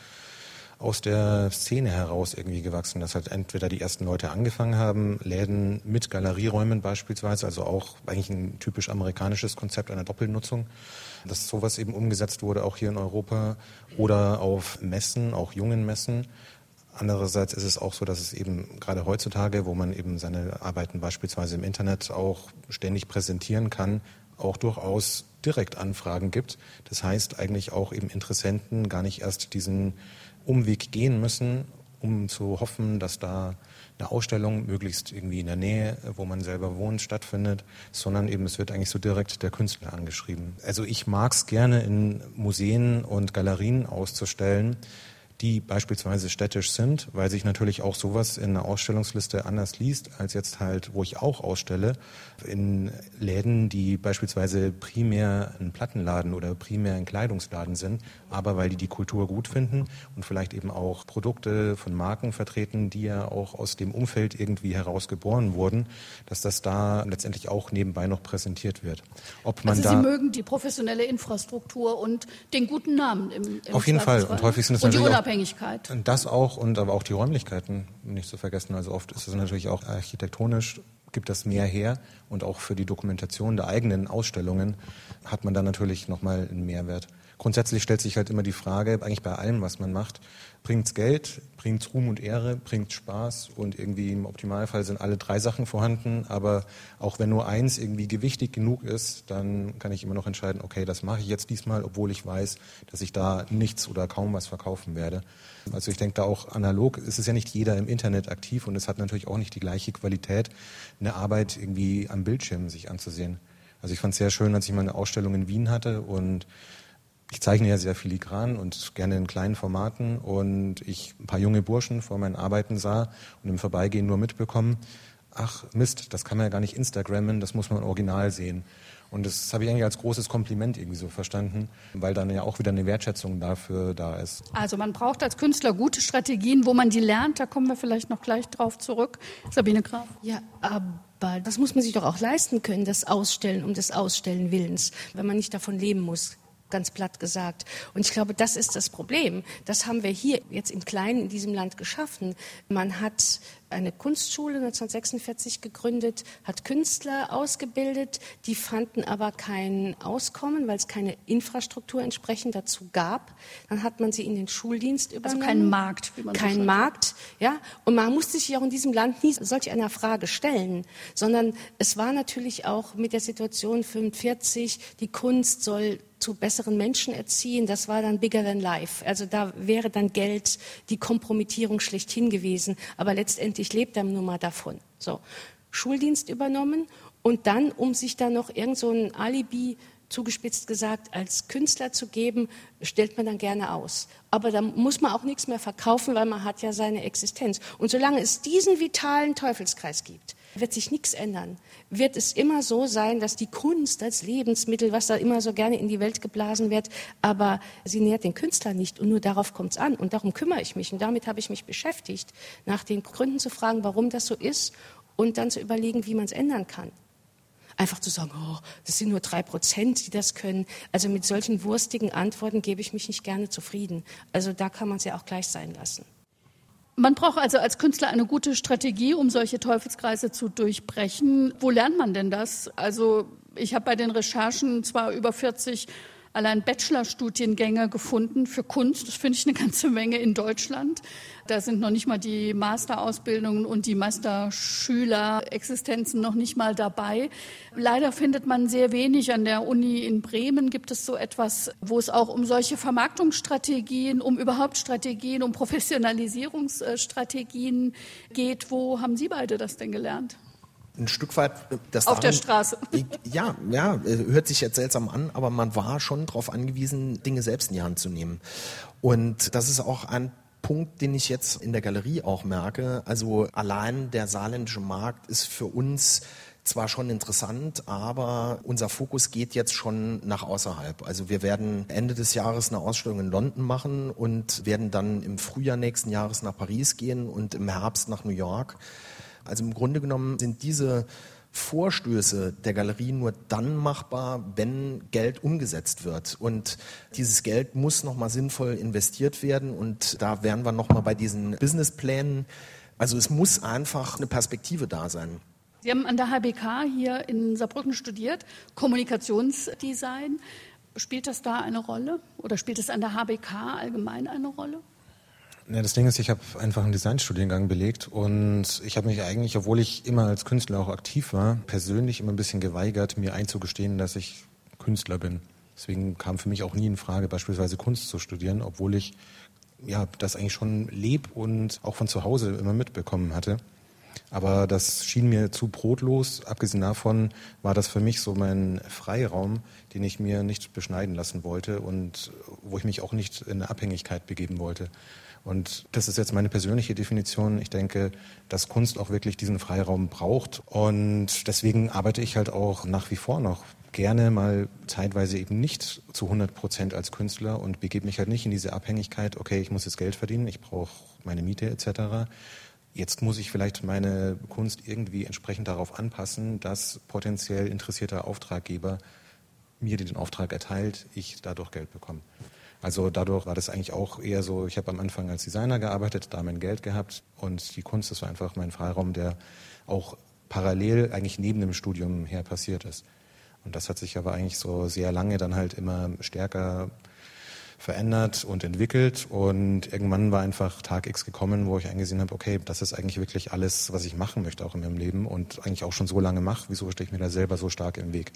[0.82, 5.80] aus der Szene heraus irgendwie gewachsen, dass halt entweder die ersten Leute angefangen haben, Läden
[5.84, 10.66] mit Galerieräumen beispielsweise, also auch eigentlich ein typisch amerikanisches Konzept einer Doppelnutzung,
[11.26, 13.58] dass sowas eben umgesetzt wurde, auch hier in Europa,
[13.98, 16.28] oder auf Messen, auch jungen Messen.
[16.94, 21.00] Andererseits ist es auch so, dass es eben gerade heutzutage, wo man eben seine Arbeiten
[21.00, 24.02] beispielsweise im Internet auch ständig präsentieren kann,
[24.38, 26.58] auch durchaus direkt Anfragen gibt.
[26.90, 29.94] Das heißt eigentlich auch eben Interessenten gar nicht erst diesen
[30.46, 31.66] Umweg gehen müssen,
[32.00, 33.56] um zu hoffen, dass da
[34.00, 38.58] eine Ausstellung möglichst irgendwie in der Nähe, wo man selber wohnt, stattfindet, sondern eben es
[38.58, 40.56] wird eigentlich so direkt der Künstler angeschrieben.
[40.66, 44.78] Also ich mag es gerne in Museen und Galerien auszustellen,
[45.42, 50.34] die beispielsweise städtisch sind, weil sich natürlich auch sowas in einer Ausstellungsliste anders liest, als
[50.34, 51.94] jetzt halt, wo ich auch ausstelle,
[52.46, 58.76] in Läden, die beispielsweise primär ein Plattenladen oder primär ein Kleidungsladen sind, aber weil die
[58.76, 63.56] die Kultur gut finden und vielleicht eben auch Produkte von Marken vertreten, die ja auch
[63.56, 65.88] aus dem Umfeld irgendwie heraus geboren wurden,
[66.28, 69.04] dass das da letztendlich auch nebenbei noch präsentiert wird.
[69.44, 73.74] Ob man also da Sie mögen die professionelle Infrastruktur und den guten Namen im, im
[73.74, 74.24] Auf jeden Fall.
[74.24, 75.92] Und häufig sind es natürlich auch Unabhängigkeit.
[76.04, 78.76] Das auch und aber auch die Räumlichkeiten nicht zu vergessen.
[78.76, 82.86] Also oft ist es natürlich auch architektonisch gibt das mehr her und auch für die
[82.86, 84.76] Dokumentation der eigenen Ausstellungen
[85.26, 87.08] hat man dann natürlich nochmal einen Mehrwert.
[87.42, 90.22] Grundsätzlich stellt sich halt immer die Frage, eigentlich bei allem, was man macht,
[90.62, 95.40] bringt's Geld, bringt's Ruhm und Ehre, bringt's Spaß und irgendwie im Optimalfall sind alle drei
[95.40, 96.26] Sachen vorhanden.
[96.28, 96.66] Aber
[97.00, 100.86] auch wenn nur eins irgendwie gewichtig genug ist, dann kann ich immer noch entscheiden, okay,
[100.86, 102.58] das mache ich jetzt diesmal, obwohl ich weiß,
[102.92, 105.24] dass ich da nichts oder kaum was verkaufen werde.
[105.72, 108.76] Also ich denke da auch analog, es ist ja nicht jeder im Internet aktiv und
[108.76, 110.52] es hat natürlich auch nicht die gleiche Qualität,
[111.00, 113.40] eine Arbeit irgendwie am Bildschirm sich anzusehen.
[113.82, 116.46] Also ich fand es sehr schön, als ich mal eine Ausstellung in Wien hatte und
[117.32, 121.62] ich zeichne ja sehr filigran und gerne in kleinen Formaten und ich ein paar junge
[121.62, 123.10] Burschen vor meinen Arbeiten sah
[123.42, 124.78] und im Vorbeigehen nur mitbekommen,
[125.34, 128.64] ach Mist, das kann man ja gar nicht Instagrammen, das muss man original sehen.
[129.12, 132.60] Und das habe ich eigentlich als großes Kompliment irgendwie so verstanden, weil dann ja auch
[132.60, 134.44] wieder eine Wertschätzung dafür da ist.
[134.54, 138.10] Also man braucht als Künstler gute Strategien, wo man die lernt, da kommen wir vielleicht
[138.10, 139.20] noch gleich drauf zurück.
[139.52, 140.08] Sabine Graf.
[140.22, 144.52] Ja, aber das muss man sich doch auch leisten können, das Ausstellen um des Ausstellen
[144.52, 146.38] Willens, wenn man nicht davon leben muss
[146.72, 147.66] ganz platt gesagt.
[147.94, 149.44] Und ich glaube, das ist das Problem.
[149.66, 152.36] Das haben wir hier jetzt im Kleinen in diesem Land geschaffen.
[152.70, 153.40] Man hat
[153.72, 161.18] eine Kunstschule 1946 gegründet, hat Künstler ausgebildet, die fanden aber kein Auskommen, weil es keine
[161.26, 163.36] Infrastruktur entsprechend dazu gab.
[163.70, 165.42] Dann hat man sie in den Schuldienst übernommen.
[165.42, 167.58] Also kein Markt, wie man Kein so Markt, ja.
[167.86, 171.98] Und man musste sich auch in diesem Land nie solch einer Frage stellen, sondern es
[171.98, 177.88] war natürlich auch mit der Situation 45, die Kunst soll zu besseren Menschen erziehen, das
[177.88, 179.06] war dann bigger than life.
[179.06, 182.78] Also da wäre dann Geld die Kompromittierung schlechthin gewesen.
[182.96, 184.80] Aber letztendlich lebt er nur mal davon.
[184.98, 185.20] So.
[185.70, 186.88] Schuldienst übernommen
[187.22, 189.78] und dann, um sich dann noch irgend so ein Alibi
[190.10, 192.50] zugespitzt gesagt, als Künstler zu geben,
[192.82, 194.10] stellt man dann gerne aus.
[194.30, 197.62] Aber da muss man auch nichts mehr verkaufen, weil man hat ja seine Existenz.
[197.78, 201.58] Und solange es diesen vitalen Teufelskreis gibt, wird sich nichts ändern.
[201.90, 205.80] Wird es immer so sein, dass die Kunst als Lebensmittel, was da immer so gerne
[205.80, 206.90] in die Welt geblasen wird,
[207.22, 209.96] aber sie nährt den Künstler nicht und nur darauf kommt es an.
[209.96, 212.32] Und darum kümmere ich mich und damit habe ich mich beschäftigt,
[212.66, 214.74] nach den Gründen zu fragen, warum das so ist
[215.16, 216.92] und dann zu überlegen, wie man es ändern kann.
[217.78, 220.66] Einfach zu sagen, oh, das sind nur drei Prozent, die das können.
[220.92, 224.04] Also mit solchen wurstigen Antworten gebe ich mich nicht gerne zufrieden.
[224.34, 226.06] Also da kann man es ja auch gleich sein lassen.
[227.02, 231.52] Man braucht also als Künstler eine gute Strategie, um solche Teufelskreise zu durchbrechen.
[231.60, 232.70] Wo lernt man denn das?
[232.76, 235.88] Also ich habe bei den Recherchen zwar über 40
[236.34, 239.08] allein Bachelorstudiengänge gefunden für Kunst.
[239.08, 241.02] Das finde ich eine ganze Menge in Deutschland.
[241.48, 247.30] Da sind noch nicht mal die Masterausbildungen und die Masterschülerexistenzen noch nicht mal dabei.
[247.76, 249.34] Leider findet man sehr wenig.
[249.34, 254.22] An der Uni in Bremen gibt es so etwas, wo es auch um solche Vermarktungsstrategien,
[254.22, 257.94] um überhaupt Strategien, um Professionalisierungsstrategien
[258.34, 258.72] geht.
[258.72, 260.38] Wo haben Sie beide das denn gelernt?
[260.98, 261.52] Ein Stück weit
[261.92, 262.78] das auf daran, der Straße.
[263.24, 267.42] Ja, ja, äh, hört sich jetzt seltsam an, aber man war schon darauf angewiesen, Dinge
[267.42, 268.42] selbst in die Hand zu nehmen.
[269.02, 273.02] Und das ist auch ein Punkt, den ich jetzt in der Galerie auch merke.
[273.06, 276.22] Also allein der saarländische Markt ist für uns
[276.64, 281.06] zwar schon interessant, aber unser Fokus geht jetzt schon nach außerhalb.
[281.08, 285.40] Also wir werden Ende des Jahres eine Ausstellung in London machen und werden dann im
[285.40, 288.78] Frühjahr nächsten Jahres nach Paris gehen und im Herbst nach New York.
[289.46, 291.06] Also im Grunde genommen sind diese
[291.52, 296.38] Vorstöße der Galerie nur dann machbar, wenn Geld umgesetzt wird.
[296.40, 296.78] Und
[297.16, 299.72] dieses Geld muss nochmal sinnvoll investiert werden.
[299.72, 302.46] Und da wären wir nochmal bei diesen Businessplänen.
[302.98, 305.42] Also es muss einfach eine Perspektive da sein.
[305.82, 310.40] Sie haben an der HBK hier in Saarbrücken studiert, Kommunikationsdesign.
[310.96, 314.82] Spielt das da eine Rolle oder spielt es an der HBK allgemein eine Rolle?
[315.74, 319.56] Ja, das Ding ist, ich habe einfach einen Designstudiengang belegt und ich habe mich eigentlich,
[319.56, 323.98] obwohl ich immer als Künstler auch aktiv war, persönlich immer ein bisschen geweigert, mir einzugestehen,
[323.98, 324.44] dass ich
[324.80, 325.40] Künstler bin.
[325.78, 329.14] Deswegen kam für mich auch nie in Frage, beispielsweise Kunst zu studieren, obwohl ich
[329.86, 333.56] ja das eigentlich schon leb und auch von zu Hause immer mitbekommen hatte.
[334.30, 336.46] Aber das schien mir zu brotlos.
[336.46, 337.30] Abgesehen davon
[337.62, 339.60] war das für mich so mein Freiraum,
[339.94, 342.32] den ich mir nicht beschneiden lassen wollte und
[342.62, 344.90] wo ich mich auch nicht in eine Abhängigkeit begeben wollte.
[345.44, 347.60] Und das ist jetzt meine persönliche Definition.
[347.60, 348.12] Ich denke,
[348.48, 350.62] dass Kunst auch wirklich diesen Freiraum braucht.
[350.68, 356.02] Und deswegen arbeite ich halt auch nach wie vor noch gerne mal zeitweise eben nicht
[356.14, 359.72] zu 100 Prozent als Künstler und begebe mich halt nicht in diese Abhängigkeit, okay, ich
[359.72, 360.92] muss jetzt Geld verdienen, ich brauche
[361.24, 362.30] meine Miete etc.,
[362.94, 368.98] Jetzt muss ich vielleicht meine Kunst irgendwie entsprechend darauf anpassen, dass potenziell interessierter Auftraggeber
[369.80, 372.20] mir den Auftrag erteilt, ich dadurch Geld bekomme.
[372.82, 376.28] Also dadurch war das eigentlich auch eher so, ich habe am Anfang als Designer gearbeitet,
[376.32, 379.38] da mein Geld gehabt und die Kunst, das war einfach mein Freiraum, der
[379.86, 380.18] auch
[380.50, 383.06] parallel eigentlich neben dem Studium her passiert ist.
[383.64, 386.90] Und das hat sich aber eigentlich so sehr lange dann halt immer stärker
[387.78, 389.28] verändert und entwickelt.
[389.30, 393.18] Und irgendwann war einfach Tag X gekommen, wo ich eingesehen habe, okay, das ist eigentlich
[393.18, 396.20] wirklich alles, was ich machen möchte, auch in meinem Leben und eigentlich auch schon so
[396.20, 396.66] lange mache.
[396.70, 398.32] Wieso stehe ich mir da selber so stark im Weg?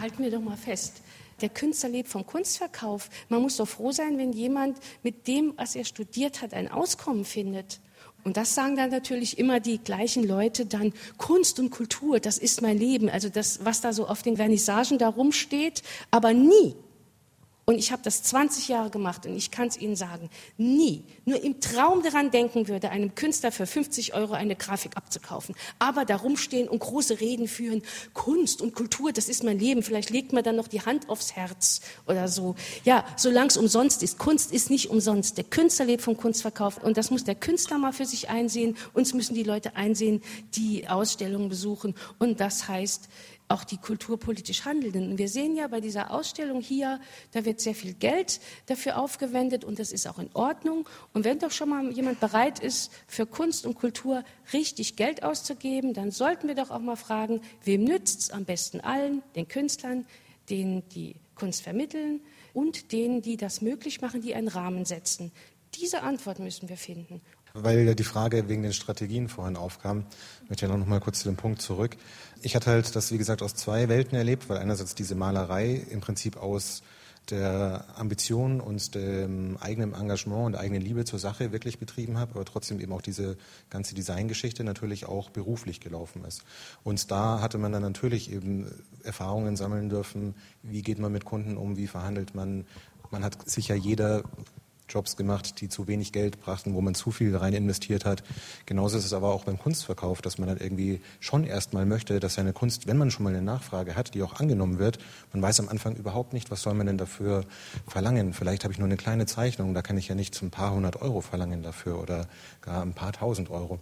[0.00, 1.02] Halten wir doch mal fest.
[1.40, 3.08] Der Künstler lebt vom Kunstverkauf.
[3.28, 7.24] Man muss doch froh sein, wenn jemand mit dem, was er studiert hat, ein Auskommen
[7.24, 7.80] findet.
[8.24, 12.62] Und das sagen dann natürlich immer die gleichen Leute dann, Kunst und Kultur, das ist
[12.62, 13.08] mein Leben.
[13.08, 16.74] Also das, was da so auf den Vernissagen da rumsteht, aber nie
[17.68, 21.44] und ich habe das 20 Jahre gemacht und ich kann es Ihnen sagen, nie, nur
[21.44, 25.54] im Traum daran denken würde, einem Künstler für 50 Euro eine Grafik abzukaufen.
[25.78, 27.82] Aber da rumstehen und große Reden führen,
[28.14, 29.82] Kunst und Kultur, das ist mein Leben.
[29.82, 32.54] Vielleicht legt man dann noch die Hand aufs Herz oder so.
[32.84, 34.16] Ja, solange es umsonst ist.
[34.16, 35.36] Kunst ist nicht umsonst.
[35.36, 38.78] Der Künstler lebt vom Kunstverkauf und das muss der Künstler mal für sich einsehen.
[38.94, 40.22] Uns müssen die Leute einsehen,
[40.54, 41.94] die Ausstellungen besuchen.
[42.18, 43.10] Und das heißt,
[43.48, 45.10] auch die kulturpolitisch Handelnden.
[45.10, 47.00] Und wir sehen ja bei dieser Ausstellung hier,
[47.32, 50.88] da wird sehr viel Geld dafür aufgewendet und das ist auch in Ordnung.
[51.14, 55.94] Und wenn doch schon mal jemand bereit ist, für Kunst und Kultur richtig Geld auszugeben,
[55.94, 60.06] dann sollten wir doch auch mal fragen, wem nützt es am besten allen, den Künstlern,
[60.50, 62.20] denen die Kunst vermitteln
[62.52, 65.32] und denen, die das möglich machen, die einen Rahmen setzen.
[65.74, 67.20] Diese Antwort müssen wir finden.
[67.62, 70.04] Weil die Frage wegen den Strategien vorhin aufkam,
[70.48, 71.96] möchte ich ja noch mal kurz zu dem Punkt zurück.
[72.42, 76.00] Ich hatte halt das, wie gesagt, aus zwei Welten erlebt, weil einerseits diese Malerei im
[76.00, 76.82] Prinzip aus
[77.30, 82.32] der Ambition und dem eigenen Engagement und der eigenen Liebe zur Sache wirklich betrieben habe,
[82.34, 83.36] aber trotzdem eben auch diese
[83.70, 86.42] ganze Designgeschichte natürlich auch beruflich gelaufen ist.
[86.84, 88.70] Und da hatte man dann natürlich eben
[89.02, 92.66] Erfahrungen sammeln dürfen, wie geht man mit Kunden um, wie verhandelt man.
[93.10, 94.22] Man hat sicher jeder
[94.88, 98.22] Jobs gemacht, die zu wenig Geld brachten, wo man zu viel rein investiert hat.
[98.66, 102.34] Genauso ist es aber auch beim Kunstverkauf, dass man dann irgendwie schon erstmal möchte, dass
[102.34, 104.98] seine Kunst, wenn man schon mal eine Nachfrage hat, die auch angenommen wird,
[105.32, 107.44] man weiß am Anfang überhaupt nicht, was soll man denn dafür
[107.86, 108.32] verlangen.
[108.32, 111.00] Vielleicht habe ich nur eine kleine Zeichnung, da kann ich ja nicht ein paar hundert
[111.02, 112.26] Euro verlangen dafür oder
[112.62, 113.78] gar ein paar tausend Euro.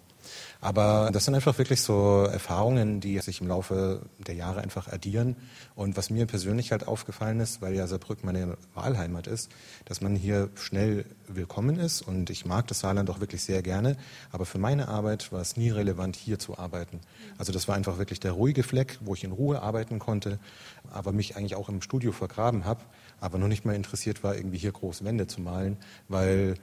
[0.60, 5.36] Aber das sind einfach wirklich so Erfahrungen, die sich im Laufe der Jahre einfach addieren.
[5.74, 9.50] Und was mir persönlich halt aufgefallen ist, weil ja Saarbrück meine Wahlheimat ist,
[9.84, 12.02] dass man hier schnell willkommen ist.
[12.02, 13.96] Und ich mag das Saarland auch wirklich sehr gerne.
[14.32, 17.00] Aber für meine Arbeit war es nie relevant, hier zu arbeiten.
[17.38, 20.38] Also das war einfach wirklich der ruhige Fleck, wo ich in Ruhe arbeiten konnte,
[20.90, 22.82] aber mich eigentlich auch im Studio vergraben habe,
[23.20, 25.76] aber noch nicht mal interessiert war, irgendwie hier große Wände zu malen,
[26.08, 26.56] weil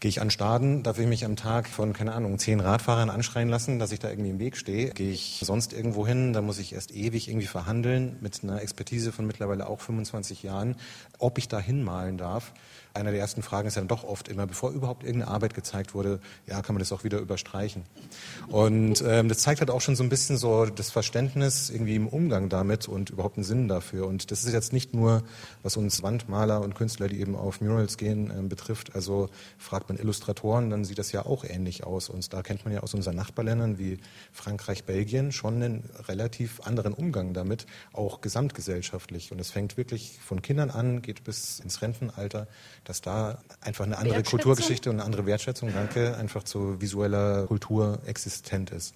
[0.00, 3.48] Gehe ich an Staden, darf ich mich am Tag von, keine Ahnung, zehn Radfahrern anschreien
[3.48, 4.90] lassen, dass ich da irgendwie im Weg stehe.
[4.90, 9.10] Gehe ich sonst irgendwo hin, da muss ich erst ewig irgendwie verhandeln mit einer Expertise
[9.10, 10.76] von mittlerweile auch 25 Jahren,
[11.18, 12.52] ob ich da hinmalen darf
[12.98, 15.94] einer der ersten Fragen ist ja dann doch oft immer, bevor überhaupt irgendeine Arbeit gezeigt
[15.94, 17.84] wurde, ja, kann man das auch wieder überstreichen.
[18.48, 22.08] Und ähm, das zeigt halt auch schon so ein bisschen so das Verständnis irgendwie im
[22.08, 24.06] Umgang damit und überhaupt einen Sinn dafür.
[24.06, 25.22] Und das ist jetzt nicht nur,
[25.62, 28.94] was uns Wandmaler und Künstler, die eben auf Murals gehen, ähm, betrifft.
[28.94, 32.08] Also fragt man Illustratoren, dann sieht das ja auch ähnlich aus.
[32.08, 33.98] Und da kennt man ja aus unseren Nachbarländern wie
[34.32, 39.32] Frankreich, Belgien schon einen relativ anderen Umgang damit, auch gesamtgesellschaftlich.
[39.32, 42.46] Und es fängt wirklich von Kindern an, geht bis ins Rentenalter
[42.88, 47.98] dass da einfach eine andere Kulturgeschichte und eine andere Wertschätzung, danke, einfach zu visueller Kultur
[48.06, 48.94] existent ist.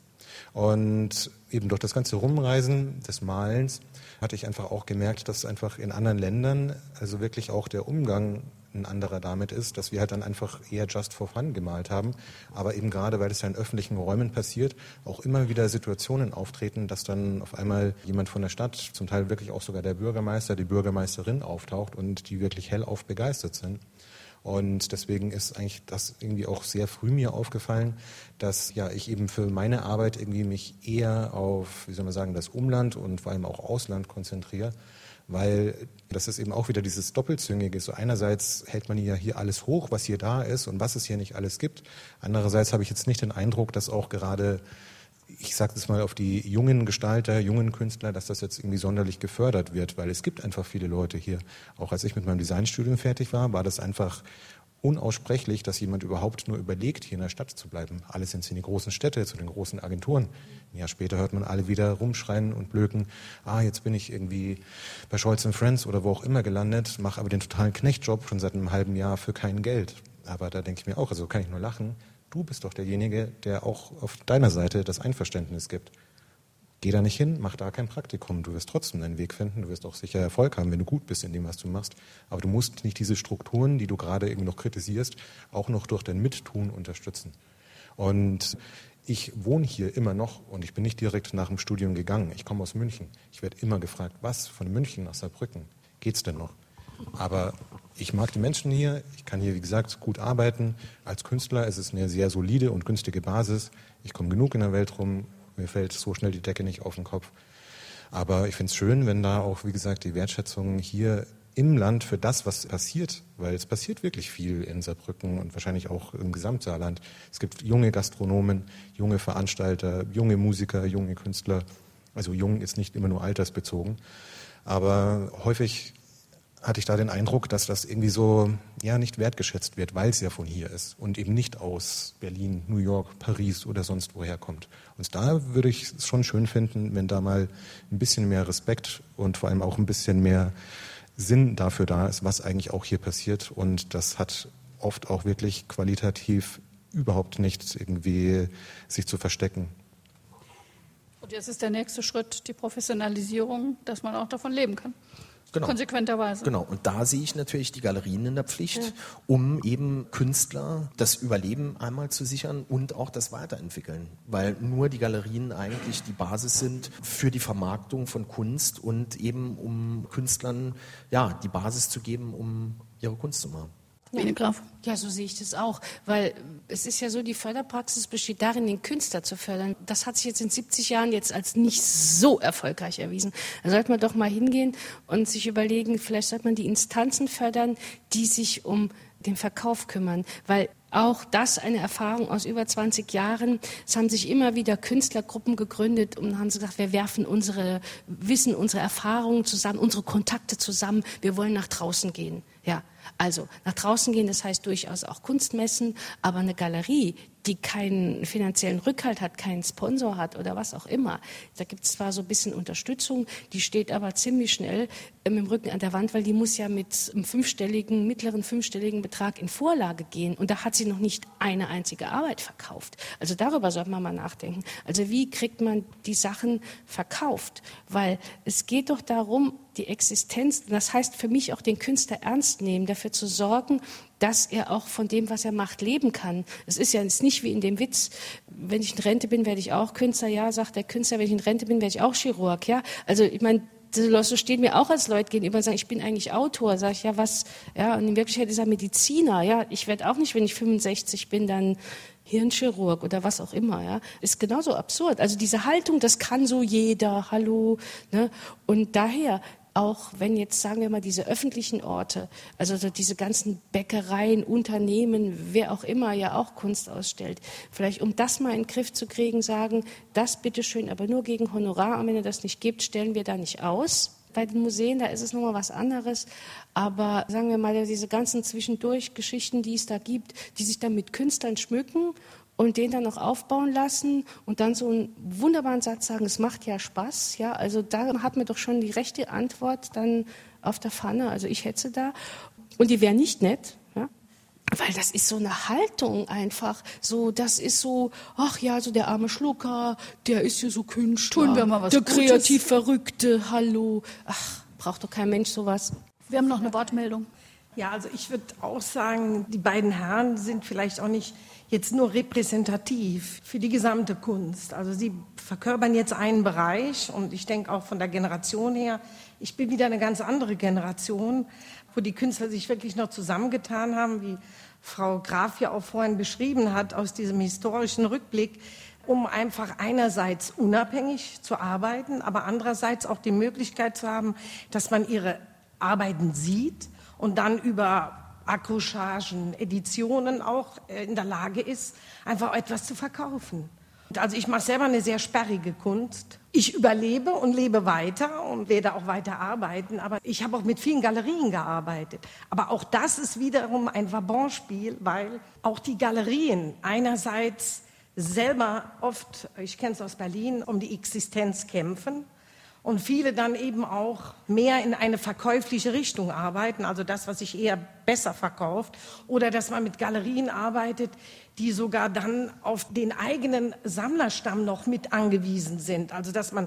[0.55, 3.81] Und eben durch das ganze Rumreisen des Malens
[4.23, 8.43] hatte ich einfach auch gemerkt, dass einfach in anderen Ländern, also wirklich auch der Umgang
[8.75, 12.13] ein anderer damit ist, dass wir halt dann einfach eher just for fun gemalt haben.
[12.53, 16.89] Aber eben gerade, weil es ja in öffentlichen Räumen passiert, auch immer wieder Situationen auftreten,
[16.89, 20.57] dass dann auf einmal jemand von der Stadt, zum Teil wirklich auch sogar der Bürgermeister,
[20.57, 23.81] die Bürgermeisterin auftaucht und die wirklich hellauf begeistert sind.
[24.43, 27.95] Und deswegen ist eigentlich das irgendwie auch sehr früh mir aufgefallen,
[28.39, 32.35] dass ja ich eben für meine Arbeit irgendwie mich eher auf, wie soll man sagen,
[32.35, 34.73] das Umland und vor allem auch Ausland konzentriere
[35.33, 35.75] weil
[36.09, 37.81] das ist eben auch wieder dieses Doppelzüngige.
[37.81, 41.05] So einerseits hält man ja hier alles hoch, was hier da ist und was es
[41.05, 41.83] hier nicht alles gibt.
[42.21, 44.61] Andererseits habe ich jetzt nicht den Eindruck, dass auch gerade
[45.39, 49.19] ich sage das mal auf die jungen Gestalter, jungen Künstler, dass das jetzt irgendwie sonderlich
[49.19, 51.39] gefördert wird, weil es gibt einfach viele Leute hier.
[51.77, 54.23] Auch als ich mit meinem Designstudium fertig war, war das einfach
[54.83, 58.03] unaussprechlich, dass jemand überhaupt nur überlegt, hier in der Stadt zu bleiben.
[58.09, 60.29] Alle sind in die großen Städte, zu den großen Agenturen.
[60.75, 63.07] Ein Jahr später hört man alle wieder rumschreien und blöken,
[63.45, 64.59] ah, jetzt bin ich irgendwie
[65.09, 68.55] bei Scholz Friends oder wo auch immer gelandet, mache aber den totalen Knechtjob schon seit
[68.55, 69.95] einem halben Jahr für kein Geld.
[70.27, 71.95] Aber da denke ich mir auch, also kann ich nur lachen,
[72.31, 75.93] du bist doch derjenige, der auch auf deiner Seite das Einverständnis gibt.
[76.83, 78.43] Geh da nicht hin, mach da kein Praktikum.
[78.43, 79.63] Du wirst trotzdem deinen Weg finden.
[79.63, 81.95] Du wirst auch sicher Erfolg haben, wenn du gut bist in dem, was du machst.
[82.29, 85.15] Aber du musst nicht diese Strukturen, die du gerade irgendwie noch kritisierst,
[85.53, 87.31] auch noch durch dein Mittun unterstützen.
[87.95, 88.59] Und
[89.07, 92.33] ich wohne hier immer noch und ich bin nicht direkt nach dem Studium gegangen.
[92.35, 93.07] Ich komme aus München.
[93.31, 95.67] Ich werde immer gefragt, was von München nach Saarbrücken
[96.01, 96.53] geht's denn noch?
[97.13, 97.53] Aber
[97.97, 99.05] ich mag die Menschen hier.
[99.17, 100.75] Ich kann hier, wie gesagt, gut arbeiten.
[101.05, 103.71] Als Künstler ist es eine sehr solide und günstige Basis.
[104.03, 105.27] Ich komme genug in der Welt rum.
[105.57, 107.31] Mir fällt so schnell die Decke nicht auf den Kopf.
[108.11, 112.05] Aber ich finde es schön, wenn da auch, wie gesagt, die Wertschätzung hier im Land
[112.05, 116.33] für das, was passiert, weil es passiert wirklich viel in Saarbrücken und wahrscheinlich auch im
[116.33, 117.01] Gesamtsaarland.
[117.31, 121.63] Es gibt junge Gastronomen, junge Veranstalter, junge Musiker, junge Künstler.
[122.15, 123.97] Also jung ist nicht immer nur altersbezogen.
[124.65, 125.95] Aber häufig
[126.63, 128.51] hatte ich da den Eindruck, dass das irgendwie so
[128.83, 132.63] ja nicht wertgeschätzt wird, weil es ja von hier ist und eben nicht aus Berlin,
[132.69, 134.69] New York, Paris oder sonst woher kommt.
[134.97, 137.49] Und da würde ich es schon schön finden, wenn da mal
[137.91, 140.53] ein bisschen mehr Respekt und vor allem auch ein bisschen mehr
[141.17, 143.51] Sinn dafür da ist, was eigentlich auch hier passiert.
[143.51, 144.49] Und das hat
[144.79, 146.61] oft auch wirklich qualitativ
[146.93, 148.49] überhaupt nicht irgendwie
[148.87, 149.69] sich zu verstecken.
[151.21, 154.95] Und jetzt ist der nächste Schritt die Professionalisierung, dass man auch davon leben kann.
[155.53, 155.67] Genau.
[155.67, 156.45] Konsequenterweise.
[156.45, 156.63] Genau.
[156.63, 158.91] Und da sehe ich natürlich die Galerien in der Pflicht, ja.
[159.27, 164.09] um eben Künstler das Überleben einmal zu sichern und auch das Weiterentwickeln.
[164.27, 169.59] Weil nur die Galerien eigentlich die Basis sind für die Vermarktung von Kunst und eben
[169.59, 170.75] um Künstlern
[171.11, 173.71] ja, die Basis zu geben, um ihre Kunst zu machen.
[174.13, 174.63] Bene Graf.
[174.85, 175.81] Ja, so sehe ich das auch.
[176.05, 176.35] Weil
[176.69, 179.75] es ist ja so, die Förderpraxis besteht darin, den Künstler zu fördern.
[179.87, 183.33] Das hat sich jetzt in 70 Jahren jetzt als nicht so erfolgreich erwiesen.
[183.65, 187.79] Da sollte man doch mal hingehen und sich überlegen, vielleicht sollte man die Instanzen fördern,
[188.13, 190.27] die sich um den Verkauf kümmern.
[190.47, 193.61] Weil auch das eine Erfahrung aus über 20 Jahren.
[193.87, 198.83] Es haben sich immer wieder Künstlergruppen gegründet und haben gesagt, wir werfen unsere Wissen, unsere
[198.83, 201.03] Erfahrungen zusammen, unsere Kontakte zusammen.
[201.23, 202.43] Wir wollen nach draußen gehen.
[202.63, 202.83] Ja,
[203.19, 207.15] also nach draußen gehen, das heißt durchaus auch Kunstmessen, aber eine Galerie,
[207.47, 211.21] die keinen finanziellen Rückhalt hat, keinen Sponsor hat oder was auch immer.
[211.57, 214.89] Da gibt es zwar so ein bisschen Unterstützung, die steht aber ziemlich schnell
[215.25, 219.03] ähm, im Rücken an der Wand, weil die muss ja mit einem fünfstelligen, mittleren fünfstelligen
[219.03, 220.35] Betrag in Vorlage gehen.
[220.35, 222.97] Und da hat sie noch nicht eine einzige Arbeit verkauft.
[223.19, 224.63] Also darüber sollte man mal nachdenken.
[224.85, 227.63] Also wie kriegt man die Sachen verkauft?
[227.89, 232.61] Weil es geht doch darum, die Existenz, das heißt für mich auch den Künstler ernst
[232.61, 233.81] nehmen, dafür zu sorgen,
[234.23, 236.45] dass er auch von dem, was er macht, leben kann.
[236.67, 238.11] Es ist ja nicht wie in dem Witz,
[238.47, 240.29] wenn ich in Rente bin, werde ich auch Künstler.
[240.29, 242.69] Ja, sagt der Künstler, wenn ich in Rente bin, werde ich auch Chirurg.
[242.69, 243.63] Ja, also ich meine,
[243.95, 246.79] so stehen mir auch als Leute gegenüber und sagen, ich bin eigentlich Autor.
[246.79, 247.45] Sag ich, ja, was?
[247.77, 249.43] Ja, und in Wirklichkeit ist er Mediziner.
[249.43, 251.77] Ja, ich werde auch nicht, wenn ich 65 bin, dann
[252.25, 255.21] Hirnchirurg oder was auch immer, ja, ist genauso absurd.
[255.21, 257.79] Also diese Haltung, das kann so jeder, hallo,
[258.13, 258.31] ne?
[258.67, 259.41] Und daher
[259.75, 265.73] auch wenn jetzt, sagen wir mal, diese öffentlichen Orte, also diese ganzen Bäckereien, Unternehmen, wer
[265.73, 269.43] auch immer ja auch Kunst ausstellt, vielleicht um das mal in den Griff zu kriegen,
[269.43, 273.25] sagen, das bitteschön, aber nur gegen Honorar, und wenn ihr das nicht gibt, stellen wir
[273.25, 274.19] da nicht aus.
[274.35, 276.25] Bei den Museen, da ist es nochmal was anderes.
[276.73, 281.13] Aber sagen wir mal, diese ganzen Zwischendurch-Geschichten, die es da gibt, die sich dann mit
[281.13, 282.15] Künstlern schmücken
[282.63, 286.65] und den dann noch aufbauen lassen und dann so einen wunderbaren Satz sagen, es macht
[286.65, 290.27] ja Spaß, ja, also da hat man doch schon die rechte Antwort dann
[290.63, 292.13] auf der Pfanne, also ich hetze da
[292.79, 294.09] und die wäre nicht nett, ja,
[294.77, 296.83] weil das ist so eine Haltung einfach.
[297.01, 301.47] So, das ist so, ach ja, so der arme Schlucker, der ist ja so Künstler.
[301.47, 302.17] Tun wir mal was Der Gutes.
[302.17, 304.03] kreativ Verrückte, hallo.
[304.25, 305.93] Ach, braucht doch kein Mensch sowas.
[306.29, 307.27] Wir haben noch eine Wortmeldung.
[307.77, 311.35] Ja, also ich würde auch sagen, die beiden Herren sind vielleicht auch nicht
[311.73, 314.75] jetzt nur repräsentativ für die gesamte Kunst.
[314.75, 319.01] Also sie verkörpern jetzt einen Bereich und ich denke auch von der Generation her,
[319.41, 321.47] ich bin wieder eine ganz andere Generation,
[321.95, 324.37] wo die Künstler sich wirklich noch zusammengetan haben, wie
[324.83, 328.61] Frau Graf ja auch vorhin beschrieben hat, aus diesem historischen Rückblick,
[329.07, 334.35] um einfach einerseits unabhängig zu arbeiten, aber andererseits auch die Möglichkeit zu haben,
[334.71, 335.39] dass man ihre
[335.79, 342.85] Arbeiten sieht und dann über Accrochagen, Editionen auch äh, in der Lage ist, einfach etwas
[342.85, 343.69] zu verkaufen.
[344.19, 346.39] Also ich mache selber eine sehr sperrige Kunst.
[346.53, 350.79] Ich überlebe und lebe weiter und werde auch weiter arbeiten, aber ich habe auch mit
[350.79, 352.21] vielen Galerien gearbeitet.
[352.51, 357.83] Aber auch das ist wiederum ein Vabonspiel, weil auch die Galerien einerseits
[358.17, 362.27] selber oft, ich kenne es aus Berlin, um die Existenz kämpfen
[362.83, 367.59] und viele dann eben auch mehr in eine verkäufliche Richtung arbeiten, also das, was sich
[367.59, 368.97] eher besser verkauft,
[369.29, 371.11] oder dass man mit Galerien arbeitet,
[371.59, 376.67] die sogar dann auf den eigenen Sammlerstamm noch mit angewiesen sind, also dass man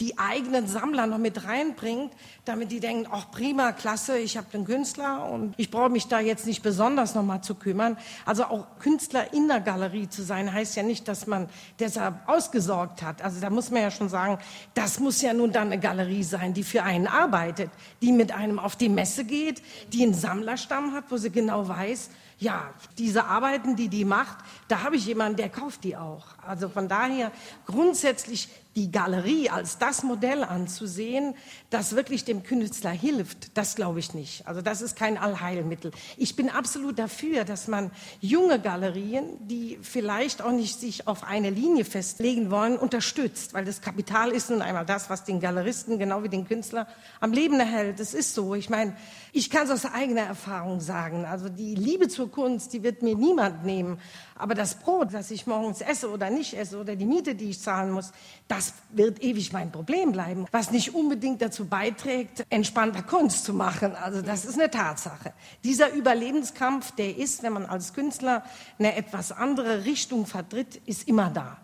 [0.00, 2.12] die eigenen Sammler noch mit reinbringt,
[2.44, 6.20] damit die denken, ach prima, klasse, ich habe den Künstler und ich brauche mich da
[6.20, 7.98] jetzt nicht besonders noch mal zu kümmern.
[8.24, 11.48] Also auch Künstler in der Galerie zu sein, heißt ja nicht, dass man
[11.80, 13.22] deshalb ausgesorgt hat.
[13.22, 14.38] Also da muss man ja schon sagen,
[14.74, 17.70] das muss ja nun dann eine Galerie sein, die für einen arbeitet,
[18.00, 22.10] die mit einem auf die Messe geht, die einen Sammlerstamm hat, wo sie genau weiß,
[22.40, 24.38] ja, diese Arbeiten, die die macht,
[24.68, 26.24] da habe ich jemanden, der kauft die auch.
[26.46, 27.32] Also von daher
[27.66, 31.34] grundsätzlich die Galerie als das Modell anzusehen,
[31.68, 34.46] das wirklich dem Künstler hilft, das glaube ich nicht.
[34.46, 35.90] Also das ist kein Allheilmittel.
[36.16, 41.50] Ich bin absolut dafür, dass man junge Galerien, die vielleicht auch nicht sich auf eine
[41.50, 46.22] Linie festlegen wollen, unterstützt, weil das Kapital ist nun einmal das, was den Galeristen genau
[46.22, 46.86] wie den Künstler
[47.18, 47.98] am Leben erhält.
[47.98, 48.54] Das ist so.
[48.54, 48.94] Ich meine,
[49.32, 51.24] ich kann es aus eigener Erfahrung sagen.
[51.24, 53.98] Also die Liebe zur Kunst, die wird mir niemand nehmen.
[54.36, 57.60] Aber das Brot, das ich morgens esse oder nicht esse oder die Miete, die ich
[57.60, 58.12] zahlen muss,
[58.46, 60.46] das wird ewig mein Problem bleiben.
[60.50, 63.94] Was nicht unbedingt dazu beiträgt, entspannter Kunst zu machen.
[63.94, 65.32] Also das ist eine Tatsache.
[65.64, 68.44] Dieser Überlebenskampf, der ist, wenn man als Künstler
[68.78, 71.58] eine etwas andere Richtung vertritt, ist immer da.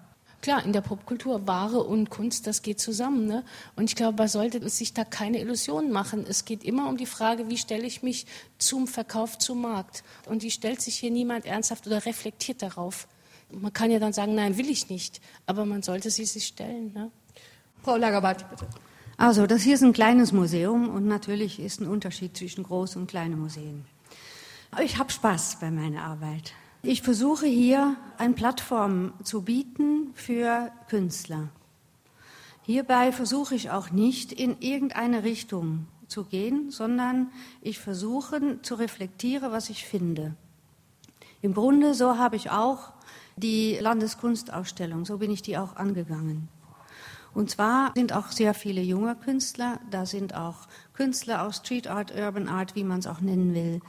[0.44, 3.26] Klar, in der Popkultur Ware und Kunst, das geht zusammen.
[3.26, 3.44] Ne?
[3.76, 6.26] Und ich glaube, man sollte sich da keine Illusionen machen.
[6.28, 8.26] Es geht immer um die Frage, wie stelle ich mich
[8.58, 10.04] zum Verkauf zum Markt?
[10.26, 13.08] Und die stellt sich hier niemand ernsthaft oder reflektiert darauf.
[13.54, 15.20] Man kann ja dann sagen, nein, will ich nicht.
[15.46, 16.92] Aber man sollte sie sich stellen.
[16.92, 17.10] Ne?
[17.82, 18.66] Frau Lagerwart, bitte.
[19.16, 23.06] Also, das hier ist ein kleines Museum und natürlich ist ein Unterschied zwischen groß und
[23.06, 23.84] kleinen Museen.
[24.72, 26.52] Aber ich habe Spaß bei meiner Arbeit.
[26.82, 31.48] Ich versuche hier eine Plattform zu bieten für Künstler.
[32.62, 37.30] Hierbei versuche ich auch nicht in irgendeine Richtung zu gehen, sondern
[37.60, 40.34] ich versuche zu reflektieren, was ich finde.
[41.40, 42.93] Im Grunde so habe ich auch
[43.36, 46.48] die Landeskunstausstellung, so bin ich die auch angegangen.
[47.34, 52.14] Und zwar sind auch sehr viele junge Künstler, da sind auch Künstler aus Street Art,
[52.14, 53.80] Urban Art, wie man es auch nennen will.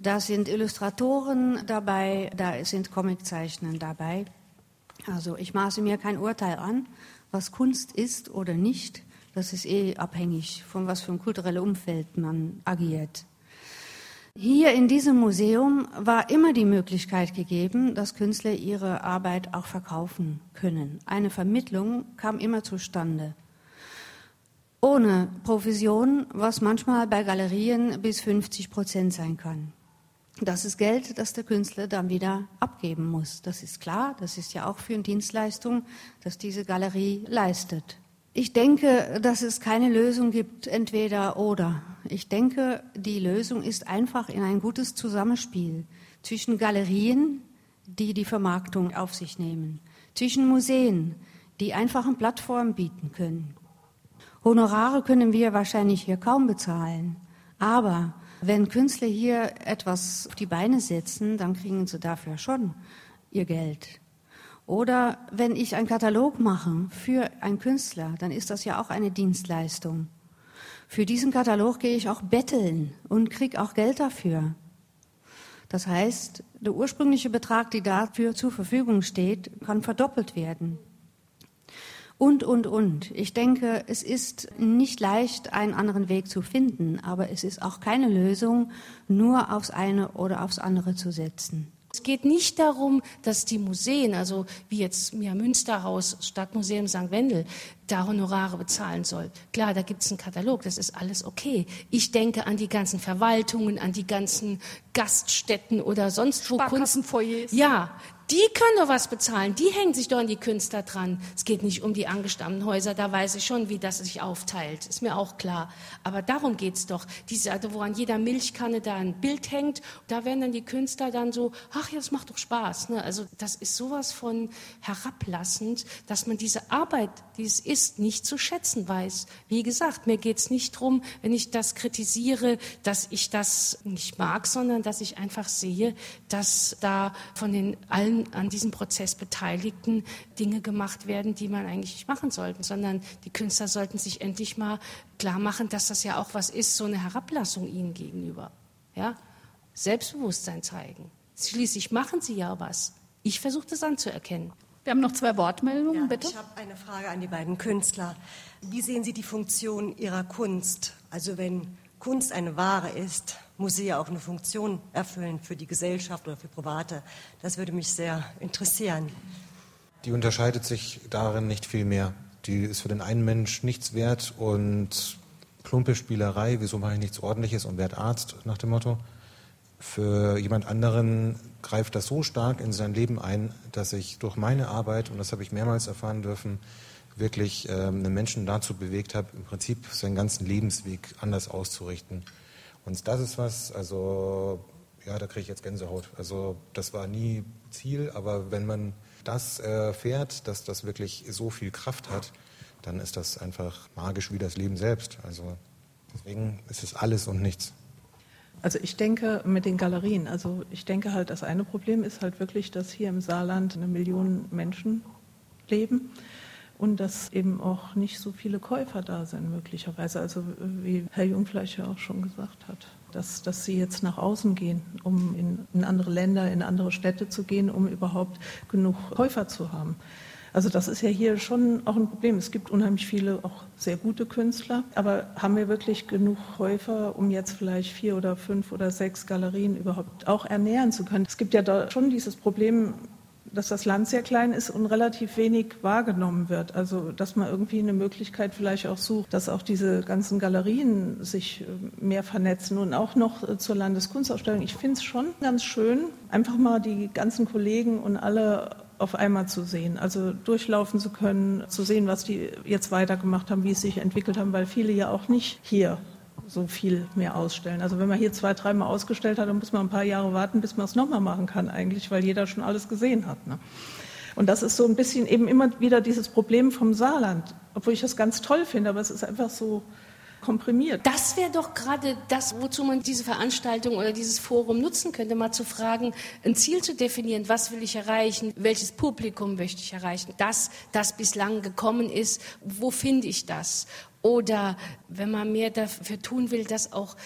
[0.00, 4.24] Da sind Illustratoren dabei, da sind Comiczeichner dabei.
[5.06, 6.88] Also ich maße mir kein Urteil an,
[7.30, 9.02] was Kunst ist oder nicht.
[9.34, 13.24] Das ist eh abhängig von was für ein kulturelles Umfeld man agiert.
[14.40, 20.38] Hier in diesem Museum war immer die Möglichkeit gegeben, dass Künstler ihre Arbeit auch verkaufen
[20.54, 21.00] können.
[21.06, 23.34] Eine Vermittlung kam immer zustande.
[24.80, 29.72] Ohne Provision, was manchmal bei Galerien bis 50 Prozent sein kann.
[30.40, 33.42] Das ist Geld, das der Künstler dann wieder abgeben muss.
[33.42, 35.82] Das ist klar, das ist ja auch für eine Dienstleistung,
[36.22, 37.98] dass diese Galerie leistet.
[38.38, 41.82] Ich denke, dass es keine Lösung gibt, entweder oder.
[42.04, 45.86] Ich denke, die Lösung ist einfach in ein gutes Zusammenspiel
[46.22, 47.42] zwischen Galerien,
[47.84, 49.80] die die Vermarktung auf sich nehmen,
[50.14, 51.16] zwischen Museen,
[51.58, 53.56] die einfach eine Plattform bieten können.
[54.44, 57.16] Honorare können wir wahrscheinlich hier kaum bezahlen,
[57.58, 62.74] aber wenn Künstler hier etwas auf die Beine setzen, dann kriegen sie dafür schon
[63.32, 64.00] ihr Geld.
[64.68, 69.10] Oder wenn ich einen Katalog mache für einen Künstler, dann ist das ja auch eine
[69.10, 70.08] Dienstleistung.
[70.86, 74.54] Für diesen Katalog gehe ich auch betteln und kriege auch Geld dafür.
[75.70, 80.78] Das heißt, der ursprüngliche Betrag, der dafür zur Verfügung steht, kann verdoppelt werden.
[82.18, 83.10] und, und, und.
[83.12, 87.80] Ich denke, es ist nicht leicht, einen anderen Weg zu finden, aber es ist auch
[87.80, 88.70] keine Lösung,
[89.06, 91.72] nur aufs eine oder aufs andere zu setzen.
[91.98, 97.10] Es geht nicht darum, dass die Museen, also wie jetzt Mia Münsterhaus, Stadtmuseum St.
[97.10, 97.44] Wendel,
[97.88, 99.32] da Honorare bezahlen soll.
[99.52, 101.66] Klar, da gibt es einen Katalog, das ist alles okay.
[101.90, 104.60] Ich denke an die ganzen Verwaltungen, an die ganzen
[104.92, 107.02] Gaststätten oder sonst wo Kunst.
[107.50, 107.90] Ja,
[108.30, 111.20] die können doch was bezahlen, die hängen sich doch an die Künstler dran.
[111.34, 114.86] Es geht nicht um die angestammten Häuser, da weiß ich schon, wie das sich aufteilt,
[114.86, 115.72] ist mir auch klar.
[116.04, 117.06] Aber darum geht's doch.
[117.30, 121.10] Diese, also wo an jeder Milchkanne da ein Bild hängt, da werden dann die Künstler
[121.10, 122.90] dann so, ach ja, das macht doch Spaß.
[122.90, 123.02] Ne?
[123.02, 124.50] Also das ist sowas von
[124.80, 129.26] herablassend, dass man diese Arbeit, die es ist, nicht zu schätzen weiß.
[129.48, 134.46] Wie gesagt, mir geht's nicht drum, wenn ich das kritisiere, dass ich das nicht mag,
[134.46, 135.94] sondern dass ich einfach sehe,
[136.28, 140.04] dass da von den allen an diesem Prozess Beteiligten
[140.38, 144.56] Dinge gemacht werden, die man eigentlich nicht machen sollte, sondern die Künstler sollten sich endlich
[144.56, 144.78] mal
[145.18, 148.50] klar machen, dass das ja auch was ist, so eine Herablassung ihnen gegenüber.
[148.94, 149.16] Ja?
[149.74, 151.10] Selbstbewusstsein zeigen.
[151.36, 152.94] Schließlich machen sie ja was.
[153.22, 154.52] Ich versuche das anzuerkennen.
[154.84, 156.28] Wir haben noch zwei Wortmeldungen, ja, bitte.
[156.28, 158.16] Ich habe eine Frage an die beiden Künstler.
[158.62, 160.94] Wie sehen Sie die Funktion Ihrer Kunst?
[161.10, 165.66] Also wenn Kunst eine Ware ist, muss sie ja auch eine Funktion erfüllen für die
[165.66, 167.02] Gesellschaft oder für Private.
[167.42, 169.10] Das würde mich sehr interessieren.
[170.04, 172.14] Die unterscheidet sich darin nicht viel mehr.
[172.46, 175.18] Die ist für den einen Mensch nichts wert und
[175.64, 178.96] plumpe Spielerei, wieso mache ich nichts Ordentliches und werde Arzt nach dem Motto.
[179.80, 184.68] Für jemand anderen greift das so stark in sein Leben ein, dass ich durch meine
[184.68, 186.58] Arbeit, und das habe ich mehrmals erfahren dürfen,
[187.16, 192.22] wirklich ähm, einen Menschen dazu bewegt habe, im Prinzip seinen ganzen Lebensweg anders auszurichten.
[192.84, 194.64] Und das ist was, also
[195.06, 196.10] ja, da kriege ich jetzt Gänsehaut.
[196.16, 198.92] Also das war nie Ziel, aber wenn man
[199.24, 202.32] das erfährt, dass das wirklich so viel Kraft hat,
[202.82, 205.18] dann ist das einfach magisch wie das Leben selbst.
[205.22, 205.56] Also
[206.14, 207.72] deswegen ist es alles und nichts.
[208.60, 212.40] Also ich denke mit den Galerien, also ich denke halt, das eine Problem ist halt
[212.40, 215.04] wirklich, dass hier im Saarland eine Million Menschen
[215.68, 216.10] leben
[216.78, 220.20] und dass eben auch nicht so viele Käufer da sind möglicherweise.
[220.20, 224.54] Also wie Herr Jungfleisch ja auch schon gesagt hat, dass, dass sie jetzt nach außen
[224.54, 229.48] gehen, um in, in andere Länder, in andere Städte zu gehen, um überhaupt genug Käufer
[229.48, 229.96] zu haben.
[230.52, 232.38] Also das ist ja hier schon auch ein Problem.
[232.38, 237.30] Es gibt unheimlich viele auch sehr gute Künstler, aber haben wir wirklich genug Käufer, um
[237.30, 241.26] jetzt vielleicht vier oder fünf oder sechs Galerien überhaupt auch ernähren zu können?
[241.28, 242.94] Es gibt ja da schon dieses Problem,
[243.52, 246.74] dass das Land sehr klein ist und relativ wenig wahrgenommen wird.
[246.74, 251.62] Also dass man irgendwie eine Möglichkeit vielleicht auch sucht, dass auch diese ganzen Galerien sich
[251.62, 254.62] äh, mehr vernetzen und auch noch äh, zur Landeskunstausstellung.
[254.62, 259.46] Ich finde es schon ganz schön, einfach mal die ganzen Kollegen und alle auf einmal
[259.46, 263.80] zu sehen, also durchlaufen zu können, zu sehen, was die jetzt weitergemacht haben, wie es
[263.80, 265.98] sich entwickelt haben, weil viele ja auch nicht hier
[266.48, 267.82] so viel mehr ausstellen.
[267.82, 270.60] Also wenn man hier zwei, dreimal ausgestellt hat, dann muss man ein paar Jahre warten,
[270.60, 273.46] bis man es nochmal machen kann eigentlich, weil jeder schon alles gesehen hat.
[273.46, 273.58] Ne?
[274.34, 278.00] Und das ist so ein bisschen eben immer wieder dieses Problem vom Saarland, obwohl ich
[278.00, 279.82] das ganz toll finde, aber es ist einfach so
[280.40, 281.06] komprimiert.
[281.06, 285.52] Das wäre doch gerade das, wozu man diese Veranstaltung oder dieses Forum nutzen könnte, mal
[285.52, 286.12] zu fragen,
[286.44, 291.16] ein Ziel zu definieren, was will ich erreichen, welches Publikum möchte ich erreichen, das, das
[291.16, 293.86] bislang gekommen ist, wo finde ich das?
[294.22, 294.76] Oder
[295.08, 297.16] wenn man mehr dafür tun will, dass auch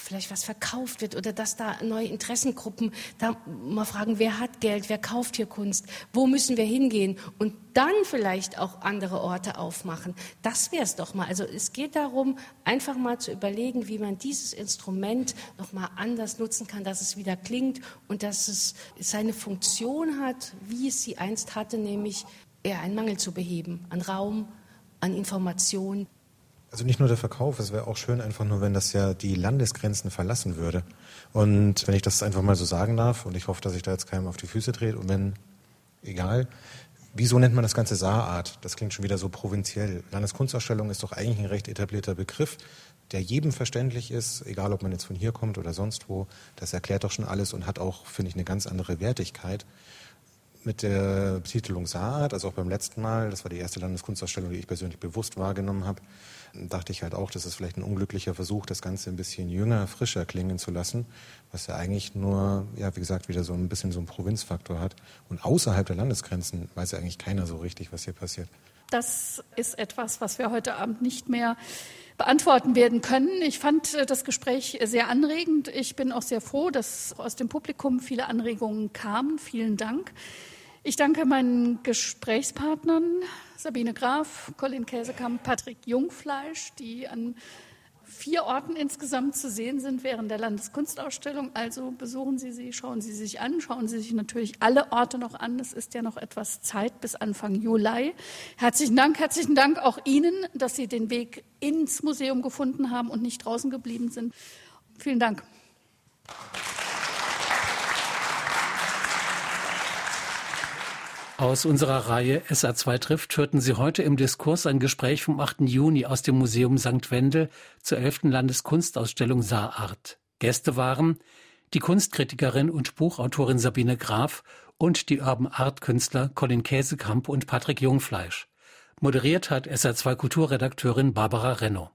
[0.00, 4.88] vielleicht was verkauft wird oder dass da neue Interessengruppen da mal fragen, wer hat Geld,
[4.88, 10.14] wer kauft hier Kunst, wo müssen wir hingehen und dann vielleicht auch andere Orte aufmachen.
[10.42, 11.26] Das wäre es doch mal.
[11.28, 16.38] Also es geht darum, einfach mal zu überlegen, wie man dieses Instrument noch mal anders
[16.38, 21.18] nutzen kann, dass es wieder klingt und dass es seine Funktion hat, wie es sie
[21.18, 22.24] einst hatte, nämlich
[22.62, 24.48] eher einen Mangel zu beheben an Raum,
[25.00, 26.06] an Information.
[26.70, 29.34] Also nicht nur der Verkauf, es wäre auch schön einfach nur, wenn das ja die
[29.34, 30.84] Landesgrenzen verlassen würde.
[31.32, 33.90] Und wenn ich das einfach mal so sagen darf, und ich hoffe, dass ich da
[33.90, 35.34] jetzt keinem auf die Füße dreht, und wenn,
[36.02, 36.46] egal,
[37.12, 38.58] wieso nennt man das Ganze Saarart?
[38.60, 40.04] Das klingt schon wieder so provinziell.
[40.12, 42.56] Landeskunstausstellung ist doch eigentlich ein recht etablierter Begriff,
[43.10, 46.28] der jedem verständlich ist, egal ob man jetzt von hier kommt oder sonst wo.
[46.54, 49.66] Das erklärt doch schon alles und hat auch, finde ich, eine ganz andere Wertigkeit
[50.64, 54.58] mit der Betitelung Saarart, also auch beim letzten Mal, das war die erste Landeskunstausstellung, die
[54.58, 56.02] ich persönlich bewusst wahrgenommen habe,
[56.54, 59.86] dachte ich halt auch, das ist vielleicht ein unglücklicher Versuch, das Ganze ein bisschen jünger,
[59.86, 61.06] frischer klingen zu lassen,
[61.52, 64.96] was ja eigentlich nur, ja, wie gesagt, wieder so ein bisschen so einen Provinzfaktor hat.
[65.28, 68.48] Und außerhalb der Landesgrenzen weiß ja eigentlich keiner so richtig, was hier passiert.
[68.90, 71.56] Das ist etwas, was wir heute Abend nicht mehr
[72.18, 73.40] beantworten werden können.
[73.40, 75.68] Ich fand äh, das Gespräch sehr anregend.
[75.68, 79.38] Ich bin auch sehr froh, dass aus dem Publikum viele Anregungen kamen.
[79.38, 80.12] Vielen Dank.
[80.82, 83.04] Ich danke meinen Gesprächspartnern
[83.56, 87.36] Sabine Graf, Colin Käsekamp, Patrick Jungfleisch, die an
[88.20, 91.50] vier Orten insgesamt zu sehen sind während der Landeskunstausstellung.
[91.54, 95.34] Also besuchen Sie sie, schauen Sie sich an, schauen Sie sich natürlich alle Orte noch
[95.34, 95.58] an.
[95.58, 98.14] Es ist ja noch etwas Zeit bis Anfang Juli.
[98.58, 103.22] Herzlichen Dank, herzlichen Dank auch Ihnen, dass Sie den Weg ins Museum gefunden haben und
[103.22, 104.34] nicht draußen geblieben sind.
[104.98, 105.42] Vielen Dank.
[111.40, 115.62] Aus unserer Reihe SA2 trifft hörten Sie heute im Diskurs ein Gespräch vom 8.
[115.62, 117.10] Juni aus dem Museum St.
[117.10, 117.48] Wendel
[117.82, 118.24] zur 11.
[118.24, 120.18] Landeskunstausstellung Saarart.
[120.38, 121.18] Gäste waren
[121.72, 124.42] die Kunstkritikerin und Buchautorin Sabine Graf
[124.76, 128.46] und die Urban Art Künstler Colin Käsekamp und Patrick Jungfleisch.
[129.00, 131.90] Moderiert hat SA2 Kulturredakteurin Barbara Renno.